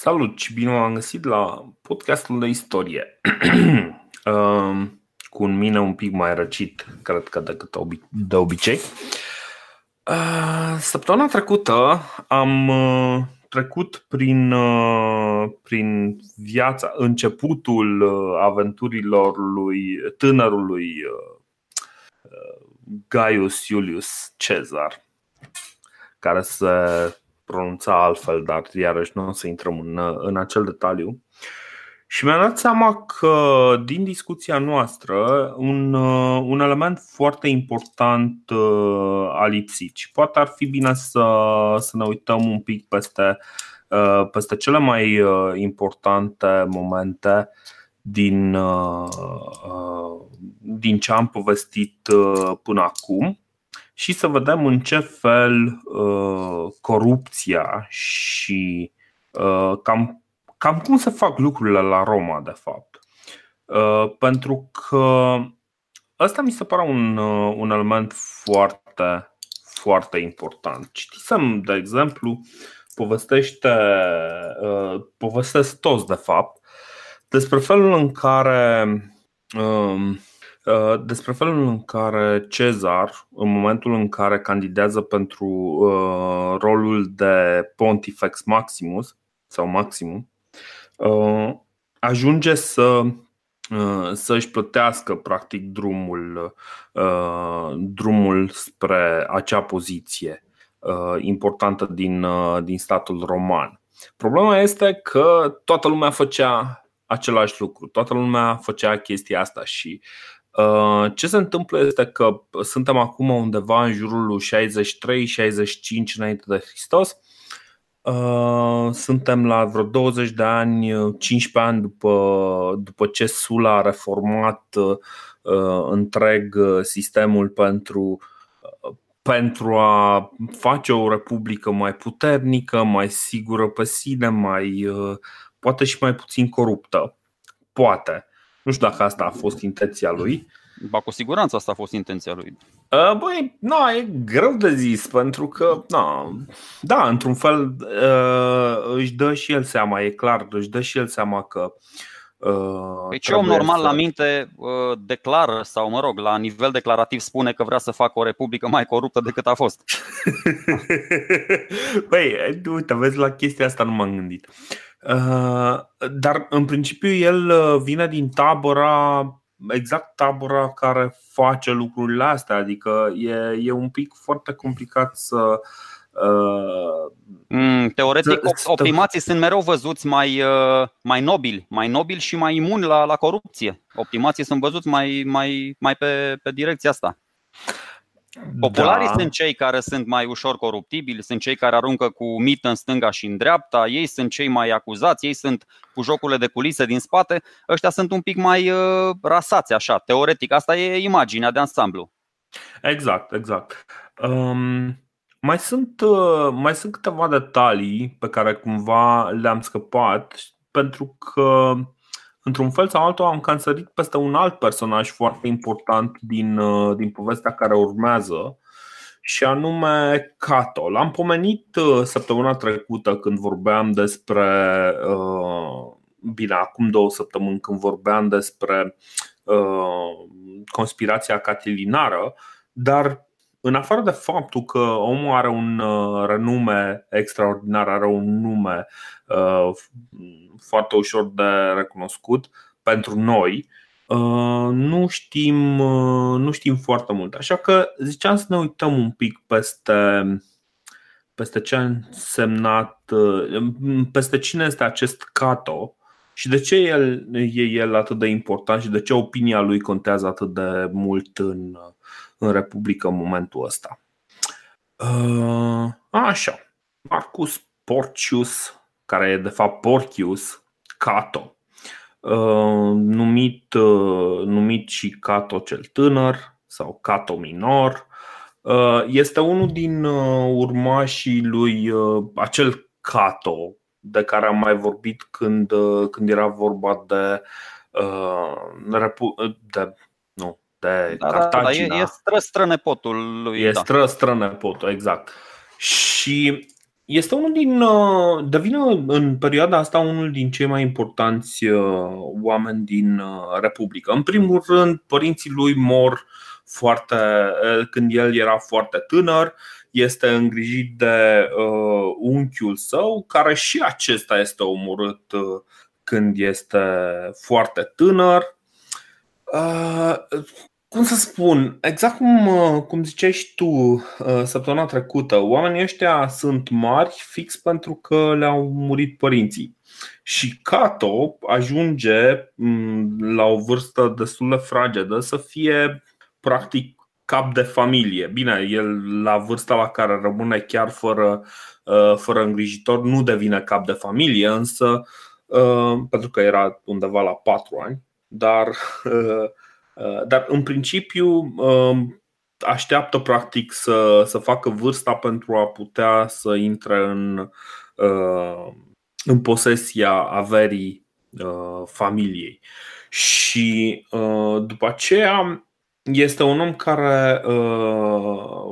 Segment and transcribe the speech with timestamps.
[0.00, 3.20] Salut și bine v-am găsit la podcastul de istorie.
[4.24, 7.76] Um, Cu un mine un pic mai răcit, cred că decât
[8.08, 8.78] de obicei.
[10.10, 18.02] Uh, Săptămâna trecută am uh, trecut prin, uh, prin viața, începutul
[18.40, 20.94] aventurilor lui tânărului
[23.08, 25.04] Gaius Iulius Cezar
[26.18, 26.66] care se
[27.48, 31.22] pronunța altfel, dar iarăși nu o să intrăm în, în acel detaliu.
[32.10, 35.92] Și mi-am dat seama că din discuția noastră un,
[36.42, 41.24] un element foarte important uh, a lipsit și poate ar fi bine să,
[41.78, 43.38] să ne uităm un pic peste,
[43.88, 47.48] uh, peste cele mai uh, importante momente
[48.00, 48.56] din,
[50.60, 52.08] din ce am povestit
[52.62, 53.38] până acum
[53.98, 58.92] și să vedem în ce fel uh, corupția și
[59.30, 60.24] uh, cam,
[60.58, 62.98] cam cum se fac lucrurile la Roma, de fapt.
[63.64, 65.36] Uh, pentru că
[66.20, 69.36] ăsta mi se pare un, uh, un element foarte,
[69.74, 70.88] foarte important.
[70.92, 72.40] Citisem, de exemplu,
[72.94, 73.76] povestește,
[74.62, 76.60] uh, povestesc toți, de fapt,
[77.28, 79.16] despre felul în care uh,
[79.56, 80.16] Uh,
[81.04, 88.42] despre felul în care Cezar, în momentul în care candidează pentru uh, rolul de Pontifex
[88.42, 89.16] Maximus
[89.46, 90.30] sau Maximum,
[90.96, 91.54] uh,
[91.98, 93.02] ajunge să
[94.12, 96.54] să își plătească practic drumul,
[97.76, 100.44] drumul spre acea poziție
[101.18, 102.26] importantă din,
[102.64, 103.80] din statul roman.
[104.16, 110.37] Problema este că toată lumea făcea același lucru, toată lumea făcea chestia asta și Uh,
[111.14, 117.16] ce se întâmplă este că suntem acum undeva în jurul lui 63-65 înainte de Hristos.
[118.00, 120.86] Uh, suntem la vreo 20 de ani,
[121.18, 124.96] 15 ani după, după ce Sula a reformat uh,
[125.90, 128.18] întreg sistemul pentru,
[129.22, 134.86] pentru a face o republică mai puternică, mai sigură pe sine, mai,
[135.58, 137.16] poate și mai puțin coruptă.
[137.72, 138.27] Poate.
[138.68, 140.46] Nu știu dacă asta a fost intenția lui.
[140.90, 142.58] Ba, cu siguranță asta a fost intenția lui.
[143.18, 146.32] Băi, nu, e greu de zis, pentru că, na,
[146.80, 147.76] da, într-un fel
[148.94, 151.72] își dă și el seama, e clar, își dă și el seama că
[153.08, 153.82] Păi ce om normal să...
[153.82, 154.50] la minte
[154.98, 158.84] declară sau, mă rog, la nivel declarativ spune că vrea să facă o republică mai
[158.84, 159.82] coruptă decât a fost.
[162.08, 164.48] Păi, uite, vezi, la chestia asta nu m-am gândit.
[164.48, 164.87] Uh,
[166.10, 169.32] dar în principiu el uh, vine din tabăra
[169.68, 175.60] exact tabăra care face lucrurile astea, adică e, e un pic foarte complicat să
[176.22, 177.12] Uh,
[177.48, 182.54] mm, teoretic, să, optimații sunt mereu văzuți mai, uh, mai nobili, mai nobili și mai
[182.54, 183.82] imuni la, la corupție.
[183.94, 187.18] Optimații sunt văzuți mai, mai, mai pe, pe direcția asta.
[188.60, 189.12] Popularii da.
[189.12, 193.10] sunt cei care sunt mai ușor coruptibili, sunt cei care aruncă cu mită în stânga
[193.10, 196.98] și în dreapta, ei sunt cei mai acuzați, ei sunt cu jocurile de culise din
[196.98, 200.52] spate, ăștia sunt un pic mai uh, rasați așa, teoretic.
[200.52, 202.12] Asta e imaginea de ansamblu.
[202.82, 203.84] Exact, exact.
[204.22, 205.02] Um,
[205.40, 210.34] mai, sunt, uh, mai sunt câteva detalii pe care cumva le-am scăpat
[210.70, 211.74] pentru că
[212.48, 217.10] într-un fel sau altul am cancerit peste un alt personaj foarte important din, uh, din
[217.10, 218.58] povestea care urmează
[219.20, 220.90] și anume Cato.
[220.90, 225.96] L-am pomenit uh, săptămâna trecută când vorbeam despre uh,
[226.34, 228.96] bine, acum două săptămâni când vorbeam despre
[230.66, 232.34] conspirația catilinară,
[232.72, 233.27] dar
[233.68, 235.82] în afară de faptul că omul are un
[236.26, 238.86] renume extraordinar, are un nume
[240.58, 242.50] foarte ușor de recunoscut
[242.82, 243.68] pentru noi,
[244.06, 247.34] uh, nu știm, uh, nu știm foarte mult.
[247.34, 250.22] Așa că ziceam să ne uităm un pic peste,
[251.34, 253.72] peste ce a însemnat, uh,
[254.12, 255.96] peste cine este acest Cato
[256.34, 260.26] și de ce el, e el atât de important și de ce opinia lui contează
[260.26, 261.76] atât de mult în,
[262.38, 264.00] în Republică în momentul ăsta.
[266.10, 266.58] Așa,
[267.00, 270.62] Marcus Porcius care e de fapt Porcius
[270.98, 271.56] Cato,
[272.20, 276.36] uh, numit, uh, numit și Cato cel tânăr
[276.66, 278.06] sau Cato minor.
[278.60, 281.92] Uh, este unul din urmașii lui
[282.34, 285.72] acel Cato de care am mai vorbit când,
[286.10, 287.42] când era vorba de,
[289.70, 289.94] de
[290.32, 291.86] nu, de da, Cartagina.
[291.86, 293.60] Da, da, e, e stră strănepotul lui.
[293.60, 293.80] E da.
[293.80, 295.30] stră strănepotul, exact.
[295.76, 296.68] Și
[297.04, 297.80] este unul din.
[297.80, 302.10] Uh, devine în perioada asta unul din cei mai importanți uh,
[302.42, 304.12] oameni din uh, Republică.
[304.12, 306.26] În primul rând, părinții lui mor
[306.64, 307.16] foarte,
[307.90, 309.54] când el era foarte tânăr,
[309.90, 315.60] este îngrijit de uh, unchiul său, care și acesta este omorât uh,
[316.04, 316.78] când este
[317.40, 318.57] foarte tânăr.
[319.52, 320.16] Uh,
[320.88, 324.02] cum să spun, exact cum, uh, cum ziceai și tu uh,
[324.44, 329.76] săptămâna trecută, oamenii ăștia sunt mari fix pentru că le-au murit părinții.
[330.22, 336.02] Și Cato ajunge mm, la o vârstă destul de fragedă să fie
[336.40, 338.26] practic cap de familie.
[338.26, 341.44] Bine, el la vârsta la care rămâne chiar fără,
[341.84, 345.02] uh, fără îngrijitor nu devine cap de familie, însă
[346.10, 348.68] pentru că era undeva la 4 ani, dar
[349.98, 352.22] Uh, dar în principiu um,
[352.58, 357.50] așteaptă practic să, să facă vârsta pentru a putea să intre în,
[357.96, 358.72] uh,
[359.24, 362.60] în posesia averii uh, familiei.
[363.10, 364.06] Și
[364.66, 365.66] după aceea
[366.02, 367.40] este un om care,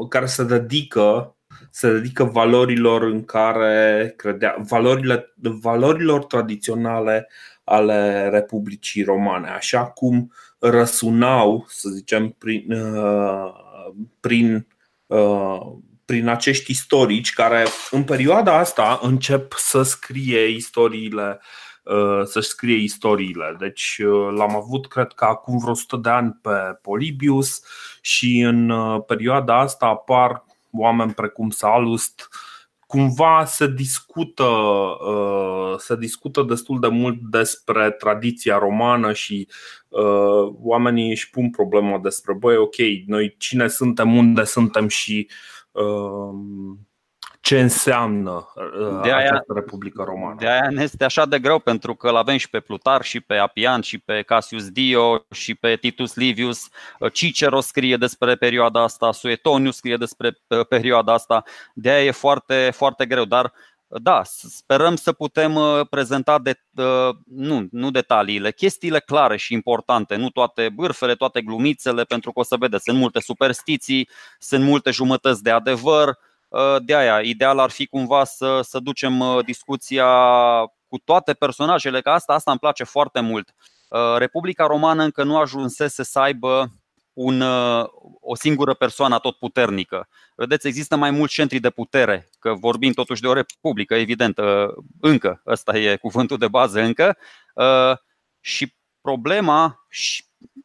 [0.09, 1.37] care se dedică
[1.70, 7.29] se dedică valorilor în care credea, valorile, valorilor tradiționale
[7.68, 13.52] ale Republicii Romane, așa cum răsunau, să zicem, prin, uh,
[14.20, 14.66] prin,
[15.06, 15.60] uh,
[16.04, 21.40] prin acești istorici care în perioada asta încep să scrie istoriile
[21.84, 23.56] uh, să scrie istoriile.
[23.58, 24.00] Deci
[24.36, 27.62] l-am avut, cred că acum vreo 100 de ani pe Polibius
[28.00, 28.72] și în
[29.06, 32.28] perioada asta apar oameni precum Salust,
[32.87, 39.49] cumva se discută, uh, se discută destul de mult despre tradiția romană și
[39.88, 45.29] uh, oamenii își pun problema despre, băi, ok, noi cine suntem, unde suntem și
[45.73, 46.77] uh,
[47.46, 50.37] ce înseamnă uh, de aia, această Republică Romană.
[50.38, 53.20] De aia ne este așa de greu, pentru că îl avem și pe Plutar, și
[53.20, 56.69] pe Apian, și pe Cassius Dio, și pe Titus Livius.
[56.98, 61.43] Uh, Cicero scrie despre perioada asta, Suetoniu scrie despre uh, perioada asta.
[61.75, 63.52] De aia e foarte, foarte greu, dar
[63.88, 65.58] da, sperăm să putem
[65.90, 66.54] prezenta de,
[67.26, 72.42] nu, nu detaliile, chestiile clare și importante, nu toate bârfele, toate glumițele, pentru că o
[72.42, 74.08] să vedeți, sunt multe superstiții,
[74.38, 76.25] sunt multe jumătăți de adevăr, Uh,
[76.82, 80.06] de aia, ideal ar fi cumva să, să ducem uh, discuția
[80.88, 83.54] cu toate personajele, că asta, asta îmi place foarte mult.
[83.88, 86.70] Uh, Republica Romană încă nu ajunsese să aibă
[87.12, 87.40] un,
[88.20, 90.08] o singură persoană tot puternică.
[90.34, 94.38] Vedeți, există mai mulți centri de putere, că vorbim totuși de o republică, evident,
[95.00, 97.16] încă, ăsta e cuvântul de bază încă.
[98.40, 99.87] Și problema,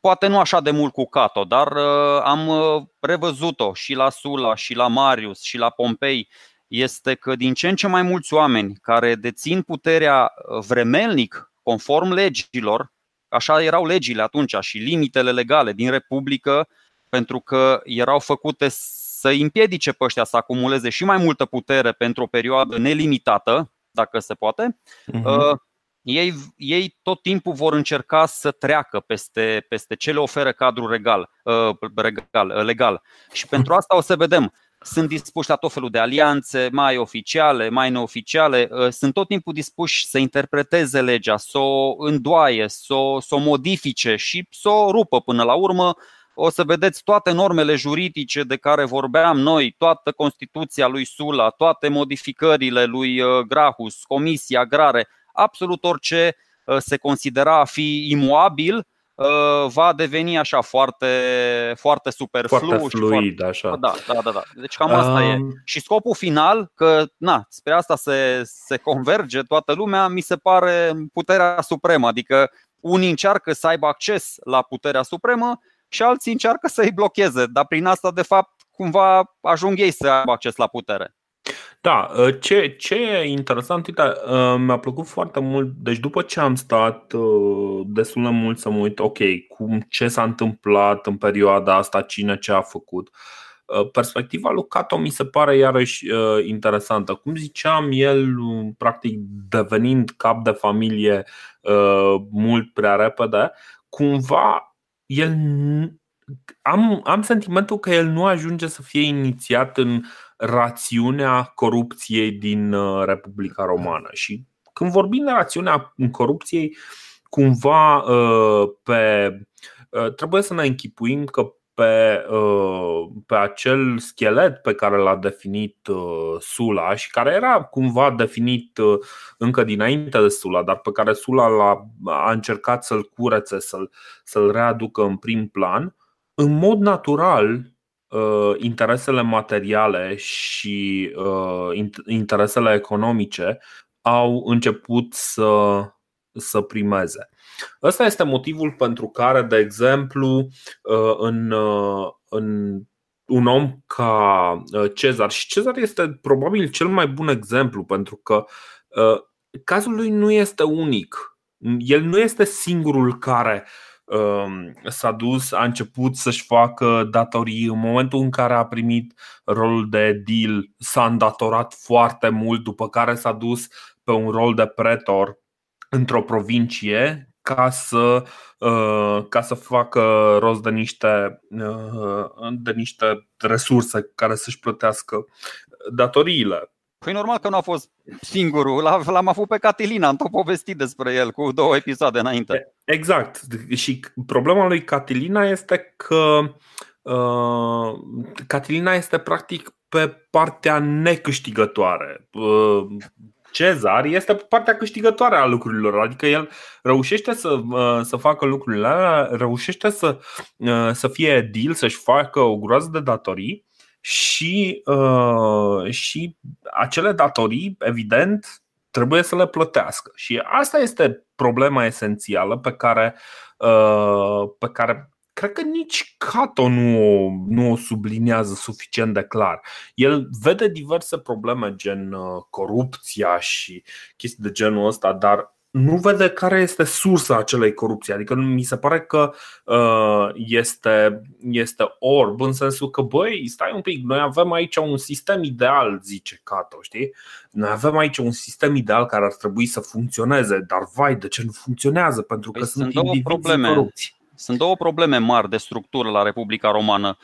[0.02, 4.56] poate nu așa de mult cu Cato, dar uh, am uh, revăzut-o și la Sula,
[4.56, 6.30] și la Marius, și la Pompei,
[6.68, 12.12] este că din ce în ce mai mulți oameni care dețin puterea uh, vremelnic, conform
[12.12, 12.94] legilor,
[13.28, 16.68] așa erau legile atunci și limitele legale din Republică,
[17.10, 22.24] pentru că erau făcute să împiedice pe ăștia să acumuleze și mai multă putere pentru
[22.24, 24.80] o perioadă nelimitată, dacă se poate.
[25.14, 25.71] Uh-huh
[26.02, 31.30] ei, ei tot timpul vor încerca să treacă peste, peste ce le oferă cadrul regal,
[31.44, 33.02] uh, regal, uh, legal.
[33.32, 34.54] Și pentru asta o să vedem.
[34.84, 38.70] Sunt dispuși la tot felul de alianțe, mai oficiale, mai neoficiale.
[38.72, 43.38] Uh, sunt tot timpul dispuși să interpreteze legea, să o îndoaie, să o, să o
[43.38, 45.96] modifice și să o rupă până la urmă.
[46.34, 51.88] O să vedeți toate normele juridice de care vorbeam noi, toată Constituția lui Sula, toate
[51.88, 56.36] modificările lui Grahus, Comisia Agrare, absolut orice
[56.66, 59.26] uh, se considera a fi imuabil uh,
[59.68, 61.08] va deveni așa foarte,
[61.78, 63.44] foarte superflu foarte fluid, foarte...
[63.44, 63.76] așa.
[63.76, 64.44] Da, da, da, da.
[64.56, 65.50] Deci cam asta um...
[65.50, 65.62] e.
[65.66, 70.94] Și scopul final, că na, spre asta se, se converge toată lumea, mi se pare
[71.14, 72.08] puterea supremă.
[72.08, 77.46] Adică unii încearcă să aibă acces la puterea supremă și alții încearcă să îi blocheze,
[77.46, 81.16] dar prin asta, de fapt, cumva ajung ei să aibă acces la putere.
[81.82, 85.68] Da, ă, ce, ce e interesant, uite, ă, mi-a plăcut foarte mult.
[85.76, 87.20] Deci, după ce am stat ă,
[87.86, 92.38] destul de mult să mă uit, ok, cum, ce s-a întâmplat în perioada asta, cine
[92.38, 93.10] ce a făcut,
[93.92, 96.06] perspectiva lui Cato mi se pare iarăși
[96.46, 97.14] interesantă.
[97.14, 98.36] Cum ziceam, el,
[98.78, 99.18] practic,
[99.50, 101.24] devenind cap de familie
[102.32, 103.52] mult prea repede,
[103.90, 105.38] cumva el
[106.62, 110.02] am, am sentimentul că el nu ajunge să fie inițiat în
[110.44, 114.10] rațiunea corupției din uh, Republica Romană.
[114.12, 116.78] Și când vorbim de rațiunea corupției,
[117.24, 119.30] cumva uh, pe,
[119.90, 122.26] uh, trebuie să ne închipuim că pe,
[123.26, 125.88] pe acel schelet pe care l-a definit
[126.40, 128.80] Sula și care era cumva definit
[129.38, 133.92] încă dinainte de Sula, dar pe care Sula l-a, a încercat să-l curețe, să-l,
[134.24, 135.96] să-l readucă în prim plan,
[136.34, 137.72] în mod natural
[138.58, 141.12] interesele materiale și
[142.06, 143.60] interesele economice
[144.02, 145.82] au început să,
[146.34, 147.30] să primeze.
[147.84, 150.48] Ăsta este motivul pentru care, de exemplu,
[150.82, 152.78] uh, în, uh, în
[153.26, 158.46] un om ca uh, Cezar, și Cezar este probabil cel mai bun exemplu pentru că
[159.64, 161.38] cazul lui nu este unic.
[161.78, 163.68] El nu este singurul care um,
[164.84, 170.24] s-a dus, a început să-și facă datorii în momentul în care a primit rolul de
[170.26, 173.68] deal, s-a îndatorat foarte mult, după care s-a dus
[174.04, 175.40] pe un rol de pretor
[175.90, 178.24] într-o provincie ca să,
[178.60, 185.26] uh, ca să facă rost de niște, uh, de niște resurse care să-și plătească
[185.94, 186.72] datoriile.
[187.06, 187.90] Păi normal că nu a fost
[188.22, 192.74] singurul, l-am avut pe Catilina, am tot povestit despre el cu două episoade înainte.
[192.92, 193.42] Exact.
[193.76, 196.40] Și problema lui Catilina este că
[197.02, 198.00] uh,
[198.48, 202.30] Catilina este practic pe partea necâștigătoare.
[202.34, 202.86] Uh,
[203.52, 206.50] Cezar este partea câștigătoare a lucrurilor, adică el
[206.84, 210.20] reușește să, uh, să facă lucrurile alea, reușește să,
[210.58, 213.66] uh, să fie deal, să-și facă o groază de datorii
[214.00, 216.38] și, uh, și
[216.72, 220.12] acele datorii, evident, trebuie să le plătească.
[220.16, 223.16] Și asta este problema esențială pe care,
[224.60, 229.62] pe care cred că nici Cato nu o, nu o subliniază suficient de clar.
[229.94, 233.84] El vede diverse probleme gen uh, corupția și
[234.16, 238.14] chestii de genul ăsta, dar nu vede care este sursa acelei corupții.
[238.14, 239.34] Adică mi se pare că
[239.66, 244.98] uh, este, este orb în sensul că, băi, stai un pic, noi avem aici un
[244.98, 247.14] sistem ideal, zice Cato, știi?
[247.52, 251.44] Noi avem aici un sistem ideal care ar trebui să funcționeze, dar vai, de ce
[251.46, 252.22] nu funcționează?
[252.22, 253.68] Pentru că păi sunt, sunt indivizi probleme.
[253.68, 254.16] corupți.
[254.36, 257.18] Sunt două probleme mari de structură la Republica Romană.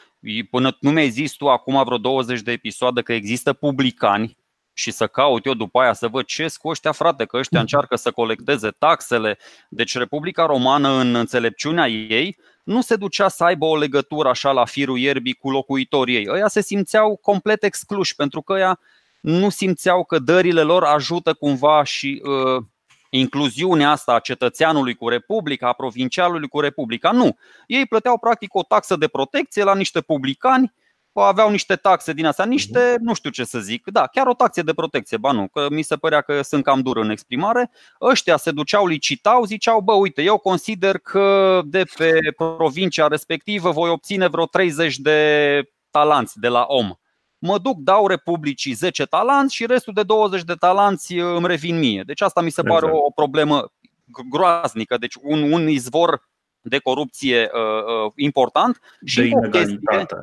[0.49, 4.37] Până nu mi-ai zis tu acum vreo 20 de episoade că există publicani
[4.77, 7.95] și să caut eu după aia să văd ce cu ăștia, frate, că ăștia încearcă
[7.95, 9.37] să colecteze taxele.
[9.69, 14.65] Deci Republica Romană, în înțelepciunea ei, nu se ducea să aibă o legătură așa la
[14.65, 16.27] firul ierbii cu locuitorii ei.
[16.29, 18.79] Ăia se simțeau complet excluși pentru că ăia
[19.19, 22.63] nu simțeau că dările lor ajută cumva și uh,
[23.09, 27.11] incluziunea asta a cetățeanului cu Republica, a provincialului cu Republica.
[27.11, 27.37] Nu.
[27.67, 30.73] Ei plăteau practic o taxă de protecție la niște publicani,
[31.21, 33.03] aveau niște taxe din astea, niște, mhm.
[33.03, 35.81] nu știu ce să zic, da, chiar o taxe de protecție, ba nu, că mi
[35.81, 37.71] se părea că sunt cam dur în exprimare.
[38.01, 43.89] Ăștia se duceau, licitau, ziceau, bă, uite, eu consider că de pe provincia respectivă voi
[43.89, 46.97] obține vreo 30 de talanți de la om
[47.39, 51.79] mă duc, dau Republicii 10 talanți și restul de 20 de talanți uh, îmi revin
[51.79, 52.03] mie.
[52.05, 53.03] Deci asta mi se pare exact.
[53.05, 53.71] o, problemă
[54.29, 56.29] groaznică, deci un, un izvor
[56.61, 60.15] de corupție uh, uh, important și de inegalitate.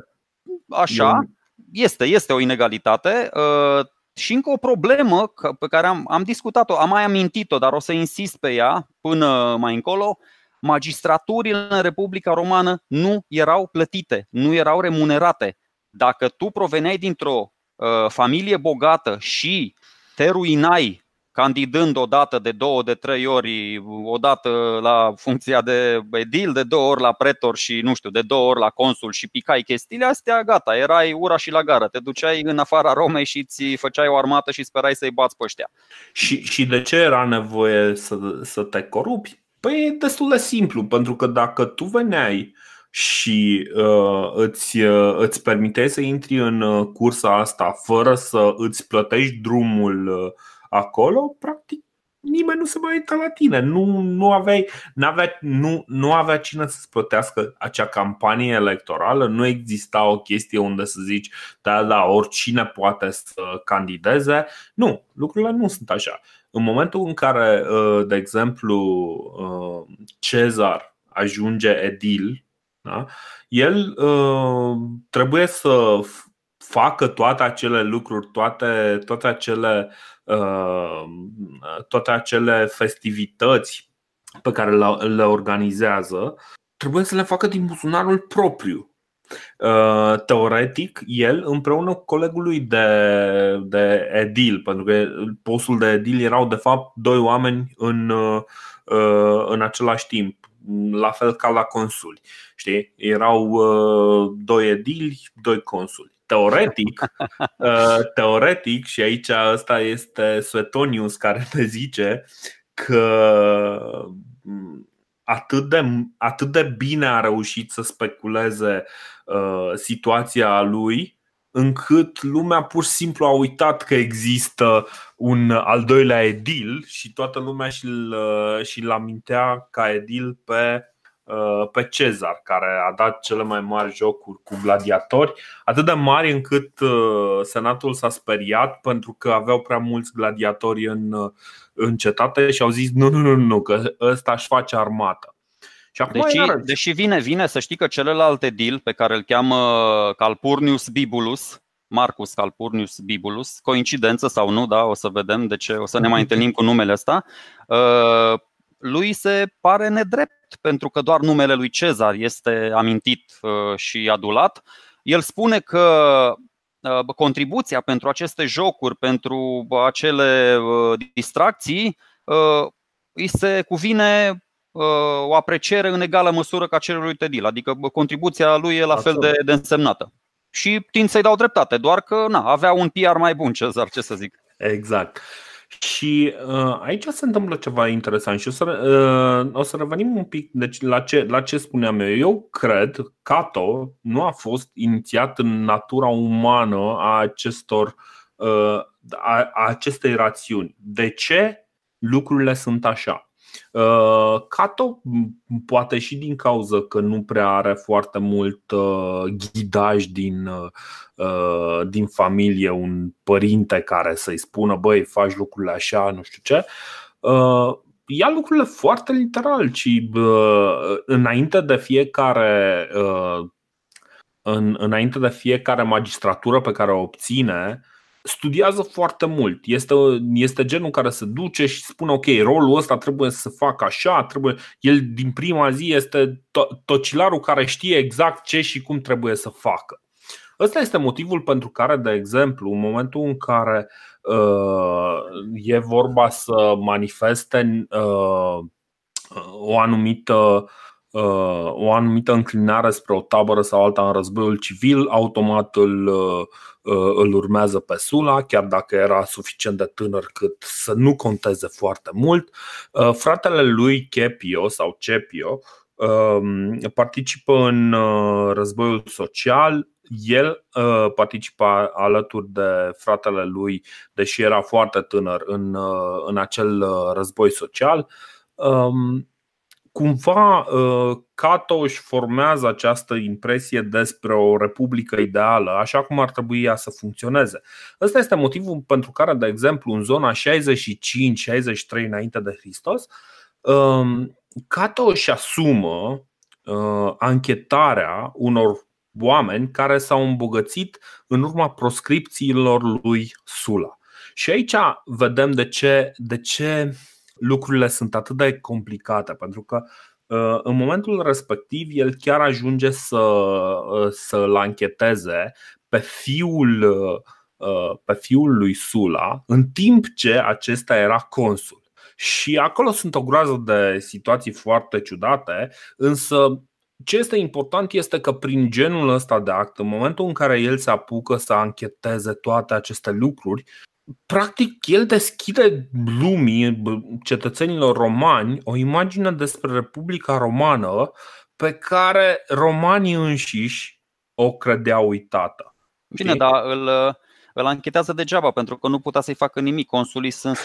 [0.69, 1.23] Așa,
[1.71, 3.29] este, este o inegalitate.
[3.33, 7.79] Uh, și încă o problemă pe care am, am discutat-o, am mai amintit-o, dar o
[7.79, 10.17] să insist pe ea până mai încolo.
[10.61, 15.57] Magistraturile în Republica Romană nu erau plătite, nu erau remunerate
[15.89, 19.75] dacă tu proveneai dintr-o uh, familie bogată și
[20.15, 21.04] te ruinai
[21.35, 26.63] candidând o dată de două, de trei ori, o dată la funcția de edil, de
[26.63, 30.05] două ori la pretor și nu știu, de două ori la consul și picai chestiile
[30.05, 34.07] astea, gata, erai ura și la gară, te duceai în afara Romei și ți făceai
[34.07, 35.71] o armată și sperai să-i bați pe ăștia.
[36.13, 39.39] Și, și de ce era nevoie să, să te corupi?
[39.59, 42.55] Păi e destul de simplu, pentru că dacă tu veneai
[42.89, 48.87] și uh, îți, uh, îți permiteai să intri în uh, cursa asta fără să îți
[48.87, 50.31] plătești drumul uh,
[50.75, 51.85] acolo, practic
[52.19, 53.59] nimeni nu se mai uita la tine.
[53.59, 54.69] Nu, nu, aveai,
[55.01, 60.85] avea nu, nu avea cine să-ți plătească acea campanie electorală, nu exista o chestie unde
[60.85, 64.45] să zici, da, da, oricine poate să candideze.
[64.73, 66.19] Nu, lucrurile nu sunt așa.
[66.49, 68.77] În momentul în care, uh, de exemplu,
[69.87, 72.45] uh, Cezar ajunge edil
[72.85, 73.05] da?
[73.47, 74.77] El uh,
[75.09, 75.99] trebuie să
[76.67, 79.91] facă toate acele lucruri, toate, toate, acele,
[80.23, 81.03] uh,
[81.87, 83.89] toate acele festivități
[84.41, 84.71] pe care
[85.07, 86.35] le organizează,
[86.77, 88.89] trebuie să le facă din buzunarul propriu.
[89.57, 92.87] Uh, teoretic, el împreună cu colegul lui de,
[93.63, 95.07] de edil, pentru că
[95.43, 98.41] postul de edil erau de fapt doi oameni în, uh,
[99.47, 100.49] în același timp
[100.91, 102.21] la fel ca la consuli.
[102.55, 102.93] Știi?
[102.95, 106.14] Erau uh, doi edili, doi consuli.
[106.25, 107.01] Teoretic,
[107.57, 112.25] uh, teoretic, și aici ăsta este Suetonius care ne zice
[112.73, 114.07] că
[114.41, 114.89] mm,
[115.23, 115.83] atât de,
[116.17, 118.83] atât de bine a reușit să speculeze
[119.25, 121.19] uh, situația lui,
[121.51, 127.39] încât lumea pur și simplu a uitat că există un al doilea edil și toată
[127.39, 130.94] lumea și-l, uh, și-l amintea ca edil pe Uh,
[131.71, 136.79] pe Cezar, care a dat cele mai mari jocuri cu gladiatori, atât de mari încât
[136.79, 141.31] uh, senatul s-a speriat pentru că aveau prea mulți gladiatori în, uh,
[141.73, 145.35] în cetate și au zis nu, nu, nu, nu, că ăsta își face armată.
[145.91, 150.13] Și acum deși, deși vine, vine să știi că celălalt edil pe care îl cheamă
[150.17, 155.85] Calpurnius Bibulus, Marcus Calpurnius Bibulus, coincidență sau nu, da, o să vedem de ce, o
[155.85, 157.25] să ne mai întâlnim cu numele ăsta,
[158.77, 164.61] lui se pare nedrept pentru că doar numele lui Cezar este amintit uh, și adulat.
[165.03, 166.33] El spune că
[166.79, 171.97] uh, contribuția pentru aceste jocuri, pentru acele uh, distracții,
[173.11, 174.39] îi se cuvine
[175.25, 179.31] o apreciere în egală măsură ca celui Tedil, adică contribuția lui e la fel de,
[179.45, 180.13] de însemnată.
[180.49, 184.01] Și tind să-i dau dreptate, doar că na, avea un PR mai bun Cezar, ce
[184.01, 184.39] să zic.
[184.57, 185.21] Exact.
[185.79, 190.23] Și uh, aici se întâmplă ceva interesant și o să, uh, o să revenim un
[190.23, 192.15] pic deci, la, ce, la ce spuneam eu.
[192.15, 197.95] Eu cred că Cato nu a fost inițiat în natura umană a acestor
[198.35, 198.79] uh,
[199.09, 200.75] a, a acestei rațiuni.
[200.79, 201.67] De ce
[201.97, 203.29] lucrurile sunt așa?
[203.71, 205.01] Uh, Cato,
[205.65, 210.47] poate și din cauza că nu prea are foarte mult uh, ghidaj din,
[211.15, 216.65] uh, din familie, un părinte care să-i spună, băi, faci lucrurile așa, nu știu ce,
[218.07, 219.89] ia lucrurile foarte literal, ci
[221.05, 222.89] înainte de fiecare
[224.47, 227.81] în, înainte de fiecare magistratură pe care o obține,
[228.27, 229.59] studiază foarte mult.
[229.65, 229.93] Este,
[230.33, 234.55] este genul care se duce și spune ok, rolul ăsta trebuie să facă așa, trebuie...
[234.79, 236.43] el din prima zi este
[236.85, 240.01] tocilarul care știe exact ce și cum trebuie să facă.
[240.59, 243.89] Ăsta este motivul pentru care, de exemplu, în momentul în care
[244.21, 245.17] uh,
[245.53, 248.59] e vorba să manifeste uh,
[249.59, 250.69] o anumită uh,
[251.71, 256.47] o anumită înclinare spre o tabără sau alta în războiul civil, automat îl, uh,
[256.85, 261.67] Uh, îl urmează pe Sula, chiar dacă era suficient de tânăr cât să nu conteze
[261.67, 262.49] foarte mult.
[262.91, 265.59] Uh, fratele lui Chepio sau Cepio
[265.93, 269.87] um, participă în uh, războiul social.
[270.23, 270.65] El
[271.15, 275.77] participa alături de fratele lui, deși era foarte tânăr, în,
[276.25, 278.07] în acel război social.
[278.53, 279.29] Um,
[279.95, 286.63] cumva uh, Cato își formează această impresie despre o republică ideală, așa cum ar trebui
[286.63, 287.61] ea să funcționeze.
[288.01, 290.35] Ăsta este motivul pentru care, de exemplu, în zona 65-63
[291.89, 293.07] înainte de Hristos,
[293.61, 296.25] um, Cato își asumă
[296.63, 298.87] uh, anchetarea unor
[299.19, 303.97] oameni care s-au îmbogățit în urma proscripțiilor lui Sula.
[304.33, 306.95] Și aici vedem de ce, de ce
[307.39, 309.83] lucrurile sunt atât de complicate, pentru că
[310.25, 315.51] uh, în momentul respectiv el chiar ajunge să, uh, să-l ancheteze
[315.89, 316.81] pe fiul,
[317.55, 321.83] uh, pe fiul lui Sula, în timp ce acesta era consul.
[322.15, 326.61] Și acolo sunt o groază de situații foarte ciudate, însă
[327.03, 330.77] ce este important este că prin genul ăsta de act, în momentul în care el
[330.77, 333.63] se apucă să ancheteze toate aceste lucruri,
[334.25, 335.89] practic el deschide
[336.19, 336.81] lumii,
[337.23, 341.11] cetățenilor romani, o imagine despre Republica Romană
[341.55, 344.01] pe care romanii înșiși
[344.35, 345.75] o credeau uitată.
[346.07, 346.87] Bine, dar îl,
[347.53, 349.87] îl anchetează degeaba pentru că nu putea să-i facă nimic.
[349.87, 350.57] Consulii sunt,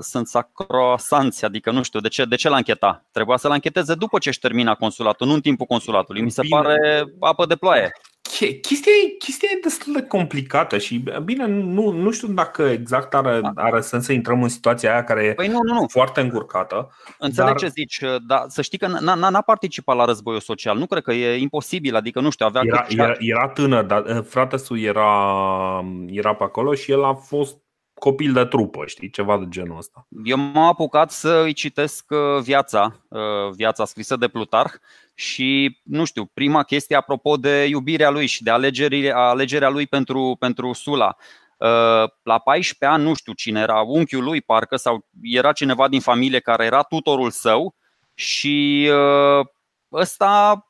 [0.00, 3.04] sunt sacrosanți, adică nu știu de ce, de ce l-ancheta.
[3.10, 6.22] Trebuia să-l ancheteze după ce își termina consulatul, nu în timpul consulatului.
[6.22, 6.60] Mi se Bine.
[6.60, 7.92] pare apă de ploaie
[8.38, 13.40] chestia e, chestia e destul de complicată și bine, nu, nu știu dacă exact are,
[13.40, 13.50] da.
[13.54, 15.82] are sens să intrăm în situația aia care păi nu, nu, nu.
[15.82, 16.90] e foarte încurcată.
[17.18, 17.58] Înțeleg dar...
[17.58, 21.36] ce zici, dar să știi că n-a participat la războiul social, nu cred că e
[21.36, 25.10] imposibil, adică nu știu, avea era, cât era, era tânăr, dar eh, fratesul era,
[26.06, 27.56] era pe acolo și el a fost
[27.94, 30.06] copil de trupă, știi, ceva de genul ăsta.
[30.24, 34.72] Eu m-am apucat să îi citesc uh, viața, uh, viața scrisă de Plutarh
[35.14, 38.50] și, nu știu, prima chestie apropo de iubirea lui și de
[39.12, 41.16] alegerea lui pentru, pentru Sula.
[41.58, 46.00] Uh, la 14 ani, nu știu cine era, unchiul lui parcă sau era cineva din
[46.00, 47.74] familie care era tutorul său
[48.14, 48.88] Și
[49.92, 50.64] ăsta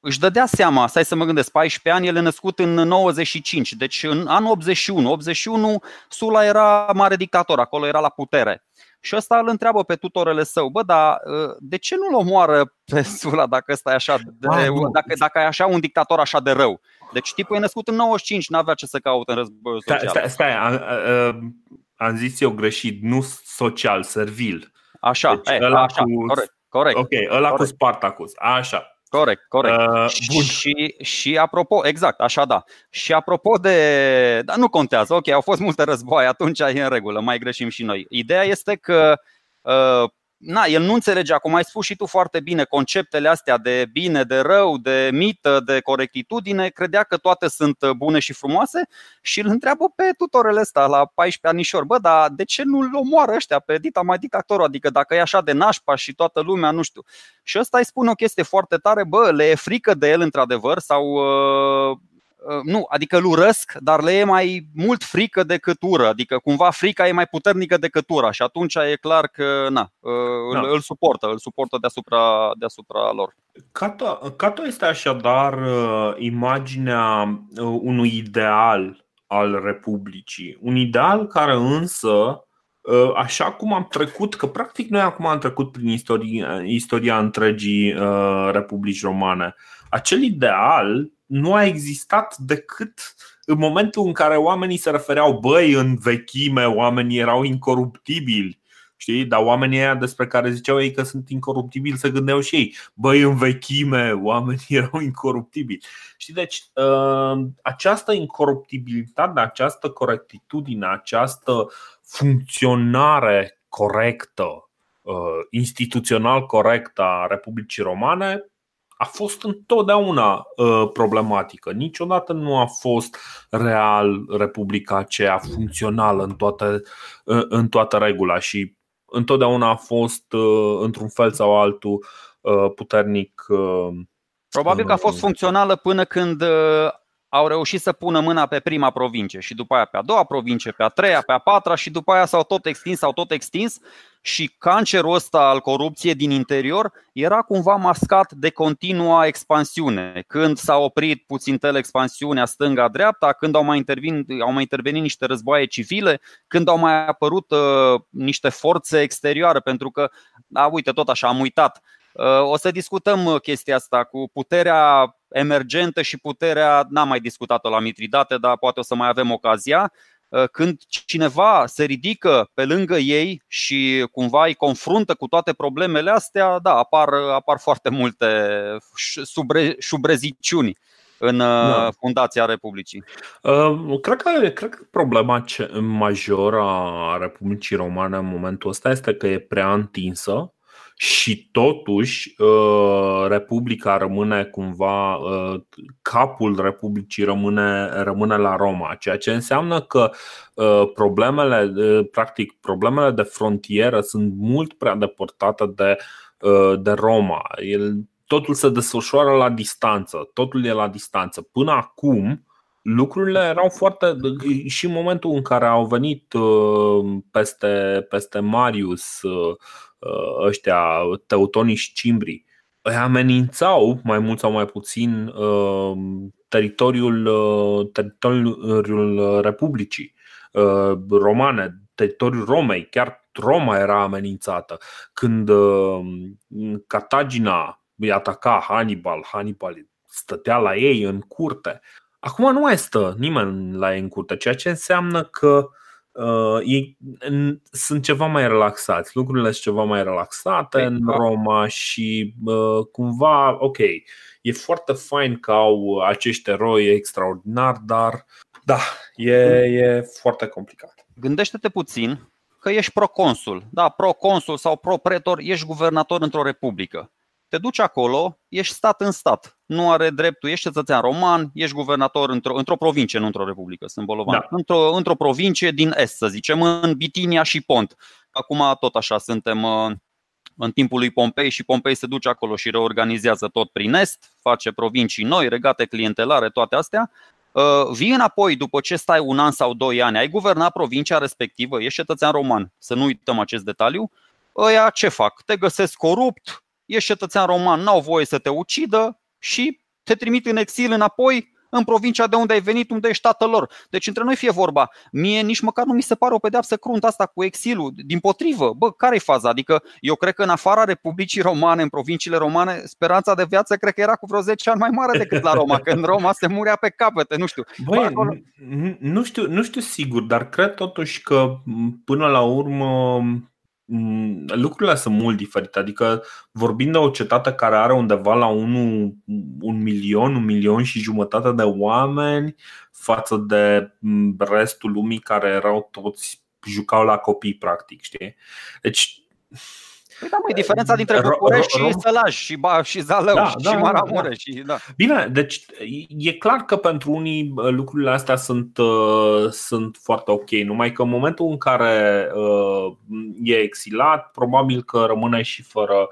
[0.00, 4.02] își dădea seama, stai să mă gândesc, 14 ani, el e născut în 95, deci
[4.02, 5.10] în anul 81.
[5.10, 8.64] 81 Sula era mare dictator, acolo era la putere.
[9.00, 13.02] Și ăsta îl întreabă pe tutorele său, bă, dar ă, de ce nu-l omoară pe
[13.18, 16.50] Sula dacă ăsta e așa de, ah, dacă, dacă e așa un dictator așa de
[16.50, 16.80] rău?
[17.12, 20.08] Deci tipul e născut în 95, n-avea ce să caute în războiul social.
[20.08, 21.54] Stai, stai, stai am,
[21.96, 24.72] am zis eu greșit, nu social, servil.
[25.00, 26.26] Așa, deci, e, așa, cu...
[26.26, 26.96] corect, corect.
[26.96, 27.56] Ok, ăla corect.
[27.56, 28.89] cu Spartacus, așa.
[29.10, 29.76] Corect, corect.
[29.78, 30.42] Uh, bun.
[30.42, 32.64] Și, și apropo, exact, așa da.
[32.90, 34.42] Și apropo de.
[34.44, 37.82] Dar nu contează, ok, au fost multe războaie, atunci e în regulă, mai greșim și
[37.82, 38.06] noi.
[38.08, 39.20] Ideea este că
[39.60, 43.88] uh, na, el nu înțelege, acum ai spus și tu foarte bine, conceptele astea de
[43.92, 48.88] bine, de rău, de mită, de corectitudine, credea că toate sunt bune și frumoase
[49.20, 53.32] și îl întreabă pe tutorele ăsta la 14 anișori, bă, dar de ce nu-l omoară
[53.34, 56.82] ăștia pe dita mai dictatorul, adică dacă e așa de nașpa și toată lumea, nu
[56.82, 57.02] știu.
[57.42, 60.78] Și ăsta îi spune o chestie foarte tare, bă, le e frică de el într-adevăr
[60.78, 61.30] sau uh,
[61.90, 61.98] Uh,
[62.64, 67.08] nu, adică îl urăsc, dar le e mai mult frică decât ură, adică cumva frica
[67.08, 70.12] e mai puternică decât ura și atunci e clar că na, uh,
[70.52, 70.60] da.
[70.60, 73.34] îl, îl suportă, îl suportă deasupra, deasupra lor.
[73.72, 77.38] Cato, Cato este așadar uh, imaginea
[77.80, 82.44] unui ideal al Republicii, un ideal care însă
[83.16, 87.94] Așa cum am trecut, că practic noi acum am trecut prin istoria, istoria întregii
[88.50, 89.54] Republici Romane,
[89.90, 93.14] acel ideal nu a existat decât
[93.44, 98.60] în momentul în care oamenii se refereau, băi, în vechime oamenii erau incoruptibili.
[98.96, 99.24] Știi?
[99.24, 103.20] Dar oamenii aia despre care ziceau ei că sunt incoruptibili se gândeau și ei Băi,
[103.20, 105.80] în vechime oamenii erau incoruptibili
[106.16, 106.34] Știi?
[106.34, 111.70] Deci uh, această incoruptibilitate, această corectitudine, această
[112.02, 114.68] funcționare corectă,
[115.02, 115.14] uh,
[115.50, 118.49] instituțional corectă a Republicii Romane
[119.00, 121.72] a fost întotdeauna uh, problematică.
[121.72, 123.16] Niciodată nu a fost
[123.50, 126.82] real Republica aceea funcțională în toată,
[127.24, 132.04] uh, în toată regula și întotdeauna a fost, uh, într-un fel sau altul,
[132.40, 133.44] uh, puternic.
[133.48, 133.88] Uh,
[134.48, 136.88] Probabil că a fost funcțională până când uh,
[137.28, 140.70] au reușit să pună mâna pe prima provincie și după aia pe a doua provincie,
[140.70, 143.78] pe a treia, pe a patra și după aia s-au tot extins, s-au tot extins
[144.20, 150.24] și cancerul ăsta al corupției din interior era cumva mascat de continua expansiune.
[150.26, 155.26] Când s-a oprit puțin tel expansiunea stânga-dreapta, când au mai, intervenit, au mai intervenit niște
[155.26, 160.10] războaie civile, când au mai apărut uh, niște forțe exterioare, pentru că,
[160.46, 161.80] da, uite, tot așa, am uitat,
[162.12, 167.68] uh, o să discutăm uh, chestia asta cu puterea emergentă și puterea, n-am mai discutat-o
[167.68, 169.92] la Mitridate, dar poate o să mai avem ocazia.
[170.30, 176.10] Uh, când cineva se ridică pe lângă ei și cumva îi confruntă cu toate problemele
[176.10, 178.26] astea, da, apar, apar foarte multe
[179.24, 180.78] șubre, șubreziciuni
[181.18, 181.90] în uh, da.
[181.98, 183.04] fundația Republicii.
[183.42, 185.44] Uh, cred că, cred că problema
[185.80, 190.52] majoră a Republicii Romane în momentul ăsta este că e prea întinsă
[191.02, 195.60] și totuși uh, Republica rămâne cumva, uh,
[196.02, 200.10] capul Republicii rămâne, rămâne la Roma, ceea ce înseamnă că
[200.54, 205.96] uh, problemele, practic, problemele de frontieră sunt mult prea deportate de,
[206.80, 207.42] de Roma.
[207.56, 207.94] El,
[208.26, 211.42] totul se desfășoară la distanță, totul e la distanță.
[211.52, 212.44] Până acum,
[212.82, 214.16] lucrurile erau foarte.
[214.66, 216.34] și în momentul în care au venit
[217.30, 219.56] peste, peste Marius Uh,
[220.46, 220.82] ăștia
[221.26, 222.46] teutonii și cimbrii
[222.82, 225.92] îi amenințau mai mult sau mai puțin uh,
[226.48, 230.14] teritoriul, uh, teritoriul Republicii
[231.10, 234.78] Romane, teritoriul Romei, chiar Roma era amenințată.
[235.12, 235.50] Când
[236.86, 241.80] Cartagina îi ataca Hannibal, Hannibal stătea la ei în curte.
[242.20, 245.68] Acum nu mai stă nimeni la ei în curte, ceea ce înseamnă că
[246.12, 246.96] uh, ei
[247.70, 251.12] sunt ceva mai relaxați, lucrurile sunt ceva mai relaxate păi, în da.
[251.12, 253.78] Roma și uh, cumva, ok,
[254.42, 258.26] e foarte fain că au acești eroi extraordinari, dar
[258.64, 258.78] da,
[259.16, 261.06] e, e foarte complicat.
[261.14, 267.12] Gândește-te puțin că ești proconsul, da, proconsul sau propretor, ești guvernator într-o republică.
[267.48, 269.59] Te duci acolo, ești stat în stat.
[269.70, 274.06] Nu are dreptul, ești cetățean roman, ești guvernator într-o, într-o provincie, nu într-o republică, sunt
[274.06, 274.38] bolovan.
[274.40, 274.46] Da.
[274.56, 277.96] Într-o, într-o provincie din est, să zicem, în Bitinia și Pont.
[278.30, 279.90] Acum tot așa suntem uh,
[280.56, 284.72] în timpul lui Pompei și Pompei se duce acolo și reorganizează tot prin est, face
[284.72, 287.10] provincii noi, regate clientelare, toate astea.
[287.52, 291.82] Uh, vii înapoi după ce stai un an sau doi ani, ai guvernat provincia respectivă,
[291.82, 294.10] ești cetățean roman, să nu uităm acest detaliu,
[294.56, 295.42] ăia ce fac?
[295.42, 300.56] Te găsesc corupt, ești cetățean roman, n-au voie să te ucidă și te trimit în
[300.56, 303.70] exil înapoi în provincia de unde ai venit, unde ești tatăl lor.
[303.90, 307.06] Deci între noi fie vorba, mie nici măcar nu mi se pare o pedeapsă cruntă
[307.06, 307.92] asta cu exilul.
[307.94, 309.48] Din potrivă, bă, care e faza?
[309.48, 313.94] Adică eu cred că în afara Republicii Romane, în provinciile romane, speranța de viață cred
[313.94, 316.46] că era cu vreo 10 ani mai mare decât la Roma, că în Roma se
[316.46, 317.62] murea pe capete, nu știu.
[317.84, 318.36] Băi, acolo...
[318.98, 321.56] nu, știu, nu știu sigur, dar cred totuși că
[322.04, 323.49] până la urmă Mm,
[324.46, 325.78] lucrurile sunt mult diferite.
[325.78, 328.74] Adică vorbim de o cetate care are undeva la un,
[329.60, 332.54] un milion, un milion și jumătate de oameni
[332.92, 338.36] față de mm, restul lumii care erau toți jucau la copii practic, știi?
[338.82, 339.22] Deci
[340.20, 343.72] Păi da, măi, diferența dintre București și Sălaj și, ba, și Zalău da, și da,
[343.72, 344.22] Maramureș.
[344.22, 344.34] Da, da.
[344.34, 344.76] Și, da.
[344.96, 345.64] Bine, deci
[346.18, 351.08] e clar că pentru unii lucrurile astea sunt, uh, sunt foarte ok, numai că în
[351.08, 352.92] momentul în care uh,
[353.42, 356.08] e exilat, probabil că rămâne și fără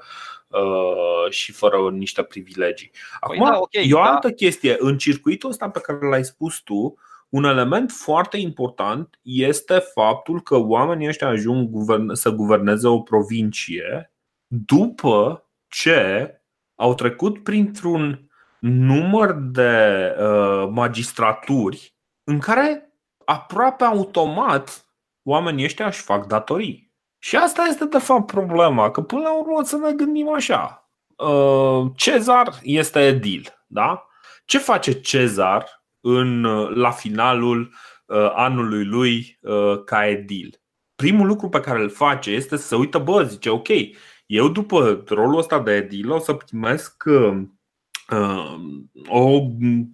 [0.49, 2.91] Uh, și fără niște privilegii.
[2.91, 4.33] Păi Acum, păi da, okay, e o altă da.
[4.33, 4.75] chestie.
[4.79, 6.97] În circuitul ăsta pe care l-ai spus tu,
[7.29, 11.69] un element foarte important este faptul că oamenii ăștia ajung
[12.11, 14.13] să guverneze o provincie
[14.47, 16.33] după ce
[16.75, 22.93] au trecut printr-un număr de uh, magistraturi în care
[23.25, 24.85] aproape automat
[25.23, 26.93] oamenii ăștia își fac datorii.
[27.17, 30.89] Și asta este de fapt problema, că până la urmă să ne gândim așa.
[31.15, 34.07] Uh, Cezar este edil, da?
[34.45, 36.41] Ce face Cezar în,
[36.73, 37.73] la finalul
[38.05, 40.61] uh, anului lui uh, ca edil.
[40.95, 43.67] Primul lucru pe care îl face este să se uită, bă, zice, ok,
[44.25, 47.43] eu după rolul ăsta de edil o să primesc uh,
[49.07, 49.19] o,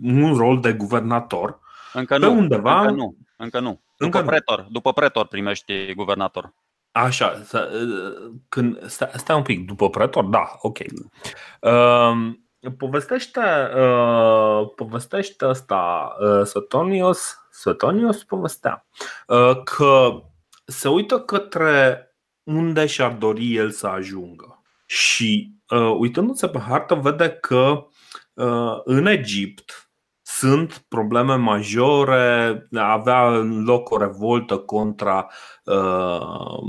[0.01, 1.59] un rol de guvernator.
[1.93, 3.83] Încă nu, undeva, încă nu, încă nu.
[3.97, 4.67] După, încă pretor, nu.
[4.69, 6.53] după pretor primești guvernator.
[6.91, 7.41] Așa,
[8.49, 10.77] când, stai, stai un pic, după pretor, da, ok.
[11.61, 12.33] Uh,
[12.71, 13.41] povestește,
[13.75, 18.87] uh, povestește asta uh, Sotonios, Sotonios povestea
[19.27, 20.21] uh, că
[20.65, 21.99] se uită către
[22.43, 24.61] unde și-ar dori el să ajungă.
[24.85, 27.85] Și uh, uitându-se pe hartă, vede că
[28.33, 29.89] uh, în Egipt
[30.21, 33.27] sunt probleme majore, avea
[33.65, 35.27] loc o revoltă contra,
[35.63, 36.59] uh,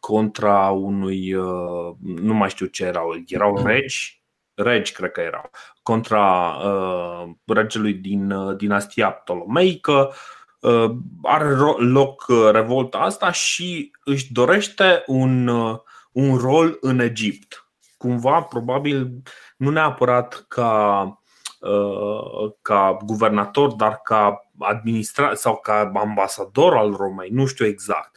[0.00, 4.19] contra unui, uh, nu mai știu ce erau, erau regi
[4.62, 5.50] regi, cred că erau,
[5.82, 10.12] contra uh, regelui din uh, dinastia Ptolomeică.
[10.60, 10.90] Uh,
[11.22, 15.78] are loc uh, revolta asta și își dorește un, uh,
[16.12, 17.64] un rol în Egipt.
[17.96, 19.22] Cumva, probabil,
[19.56, 21.02] nu neapărat ca,
[21.60, 28.16] uh, ca guvernator, dar ca administrat sau ca ambasador al Romei, nu știu exact.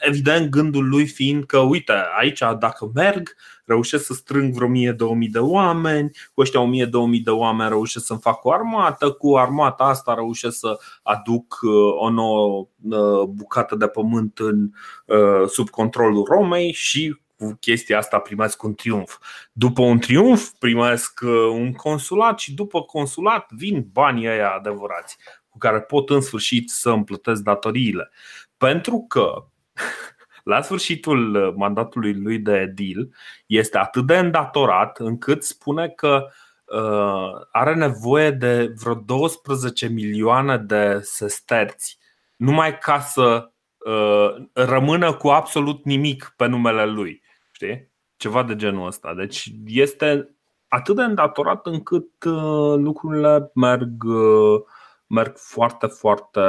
[0.00, 3.36] Evident, gândul lui fiind că, uite, aici dacă merg,
[3.70, 8.44] reușesc să strâng vreo 1000-2000 de oameni, cu ăștia 1000-2000 de oameni reușesc să-mi fac
[8.44, 14.38] o armată, cu armata asta reușesc să aduc uh, o nouă uh, bucată de pământ
[14.38, 14.70] în,
[15.06, 19.18] uh, sub controlul Romei și cu chestia asta primesc un triumf.
[19.52, 21.20] După un triumf primesc
[21.52, 25.16] un consulat și după consulat vin banii ăia adevărați
[25.48, 28.10] cu care pot în sfârșit să îmi plătesc datoriile.
[28.56, 29.44] Pentru că
[30.50, 33.14] la sfârșitul uh, mandatului lui de edil
[33.46, 36.26] este atât de îndatorat încât spune că
[36.64, 41.98] uh, are nevoie de vreo 12 milioane de sesterți
[42.36, 47.22] numai ca să uh, rămână cu absolut nimic pe numele lui.
[47.52, 47.88] Știi?
[48.16, 49.14] Ceva de genul ăsta.
[49.14, 50.34] Deci este
[50.68, 52.24] atât de îndatorat încât
[52.76, 54.04] lucrurile merg
[55.10, 56.40] merg foarte, foarte.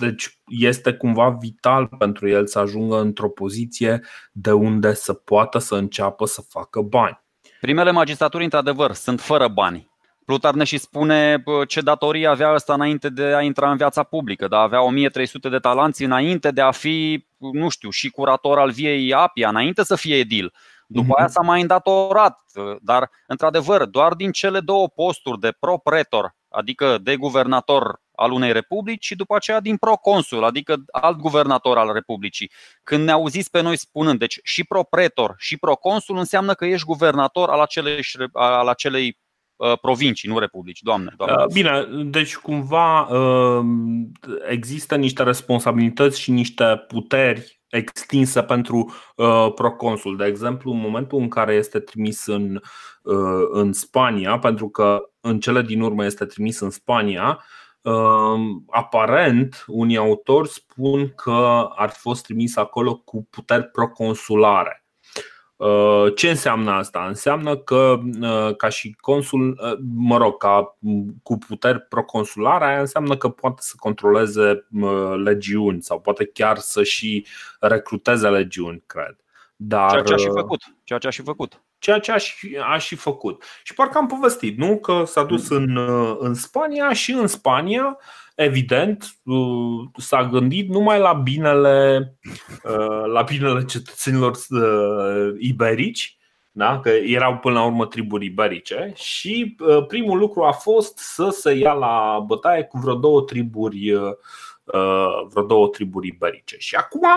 [0.00, 5.74] Deci este cumva vital pentru el să ajungă într-o poziție de unde să poată să
[5.74, 7.22] înceapă să facă bani.
[7.60, 9.92] Primele magistraturi, într-adevăr, sunt fără bani.
[10.24, 14.48] Plutar ne și spune ce datorii avea ăsta înainte de a intra în viața publică,
[14.48, 19.12] dar avea 1300 de talanți înainte de a fi, nu știu, și curator al viei
[19.12, 20.52] Apia, înainte să fie edil.
[20.86, 21.18] După mhm.
[21.18, 22.38] aia s-a mai îndatorat,
[22.80, 29.04] dar într-adevăr, doar din cele două posturi de pro-pretor adică de guvernator al unei republici
[29.04, 32.50] și după aceea din proconsul, adică alt guvernator al republicii.
[32.82, 37.48] Când ne auziți pe noi spunând, deci și propretor și proconsul înseamnă că ești guvernator
[37.48, 38.00] al acelei,
[38.32, 39.18] al acelei
[39.56, 41.42] uh, provincii, nu republici, doamne, doamne.
[41.42, 43.64] Uh, bine, deci cumva uh,
[44.48, 48.92] există niște responsabilități și niște puteri extinse pentru
[49.54, 50.16] proconsul.
[50.16, 52.60] De exemplu, în momentul în care este trimis în,
[53.50, 57.44] în Spania, pentru că în cele din urmă este trimis în Spania.
[57.84, 64.83] Ehm, aparent, unii autori spun că ar fi fost trimis acolo cu puteri proconsulare.
[65.56, 67.04] Uh, ce înseamnă asta?
[67.06, 70.78] Înseamnă că uh, ca și consul, uh, mă rog, ca
[71.22, 74.66] cu puteri proconsulare, aia înseamnă că poate să controleze
[75.24, 77.26] legiuni sau poate chiar să și
[77.60, 79.16] recruteze legiuni, cred.
[79.56, 80.60] Dar, ceea ce a și făcut.
[80.84, 81.62] Ceea ce a și făcut.
[81.78, 83.44] Ceea ce a și, a și făcut.
[83.62, 84.78] Și parcă am povestit, nu?
[84.78, 85.56] Că s-a dus mm.
[85.56, 85.78] în,
[86.18, 87.98] în Spania și în Spania
[88.34, 92.16] evident, uh, s-a gândit numai la binele,
[92.64, 96.18] uh, la binele cetățenilor uh, iberici,
[96.50, 96.80] da?
[96.80, 99.56] că erau până la urmă triburi iberice și
[99.88, 103.92] primul lucru a fost să se ia la bătaie cu vreo două triburi,
[105.28, 106.56] vreo două triburi iberice.
[106.58, 107.08] Și acum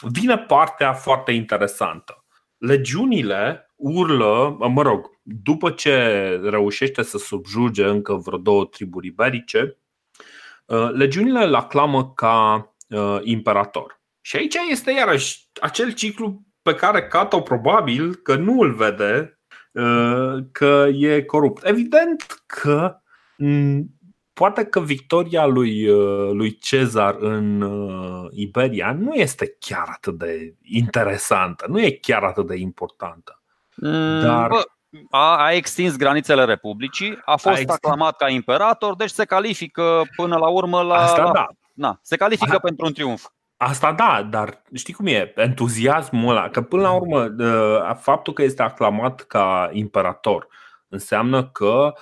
[0.00, 2.24] vine partea foarte interesantă.
[2.58, 5.96] Legiunile urlă, mă rog, după ce
[6.42, 9.83] reușește să subjuge încă vreo două triburi iberice, Uh,
[10.92, 12.54] legiunile îl aclamă ca
[12.88, 14.02] uh, imperator.
[14.20, 19.40] Și aici este iarăși acel ciclu pe care Cato probabil că nu îl vede
[19.72, 21.66] uh, că e corupt.
[21.66, 22.98] Evident că
[24.32, 25.86] poate că victoria lui,
[26.32, 27.70] lui Cezar în
[28.30, 33.42] Iberia nu este chiar atât de interesantă, nu e chiar atât de importantă.
[33.76, 34.48] Mm, Dar...
[34.48, 34.62] Bă,
[35.10, 40.36] a, a extins granițele Republicii, a fost a aclamat ca imperator, deci se califică până
[40.36, 40.94] la urmă la.
[40.94, 41.46] Asta da.
[41.72, 43.26] Na, se califică a, pentru un triumf.
[43.56, 45.32] Asta da, dar știi cum e?
[45.36, 47.28] Entuziasmul ăla, că până la urmă
[48.00, 50.48] faptul că este aclamat ca imperator
[50.88, 51.92] înseamnă că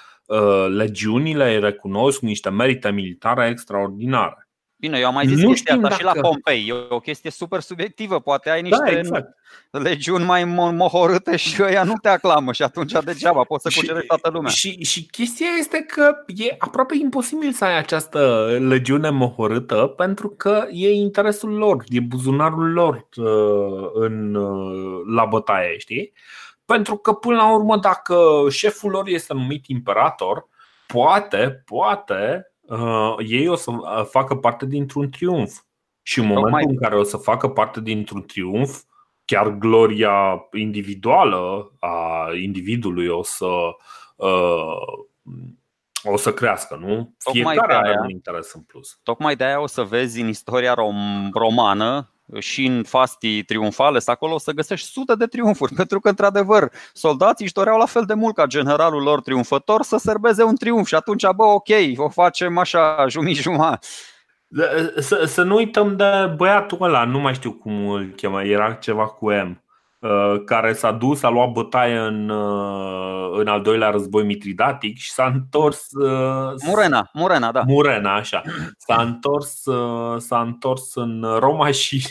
[0.68, 4.48] legiunile îi recunosc niște merite militare extraordinare.
[4.82, 5.98] Bine, eu am mai zis nu chestia asta dacă...
[5.98, 6.68] și la Pompei.
[6.68, 8.20] E o chestie super subiectivă.
[8.20, 9.36] Poate ai niște da, exact.
[9.70, 14.30] legiuni mai mohorâte și ăia nu te aclamă și atunci degeaba poți să cucerești toată
[14.32, 14.50] lumea.
[14.50, 20.66] Și, și chestia este că e aproape imposibil să ai această legiune mohorâtă pentru că
[20.70, 26.12] e interesul lor, e buzunarul lor uh, în, uh, la bătaie, știi?
[26.64, 28.16] Pentru că până la urmă dacă
[28.50, 30.48] șeful lor este numit imperator,
[30.86, 35.60] poate, poate uh, ei o să uh, facă parte dintr-un triumf.
[36.02, 36.72] Și în momentul Tocmai.
[36.74, 38.82] în care o să facă parte dintr-un triumf,
[39.24, 43.46] chiar gloria individuală a individului o să
[44.16, 45.04] uh,
[46.04, 47.14] o să crească, nu?
[47.32, 48.98] Fiecare are un interes în plus.
[49.02, 54.34] Tocmai de aia o să vezi în istoria rom- romană și în fastii triumfale, acolo
[54.34, 58.14] o să găsești sute de triumfuri, pentru că, într-adevăr, soldații își doreau la fel de
[58.14, 62.58] mult ca generalul lor triumfător să serbeze un triumf și atunci, bă, ok, o facem
[62.58, 63.78] așa, jumii-juma.
[64.96, 69.06] Să, să nu uităm de băiatul ăla, nu mai știu cum îl chema, era ceva
[69.06, 69.62] cu M.
[70.02, 75.10] Uh, care s-a dus, a luat bătaie în, uh, în al doilea război mitridatic și
[75.10, 75.86] s-a întors.
[75.92, 77.62] Uh, Murena, Murena, da.
[77.66, 78.42] Murena, așa.
[78.76, 79.62] S-a întors,
[80.16, 82.04] s-a întors în Roma și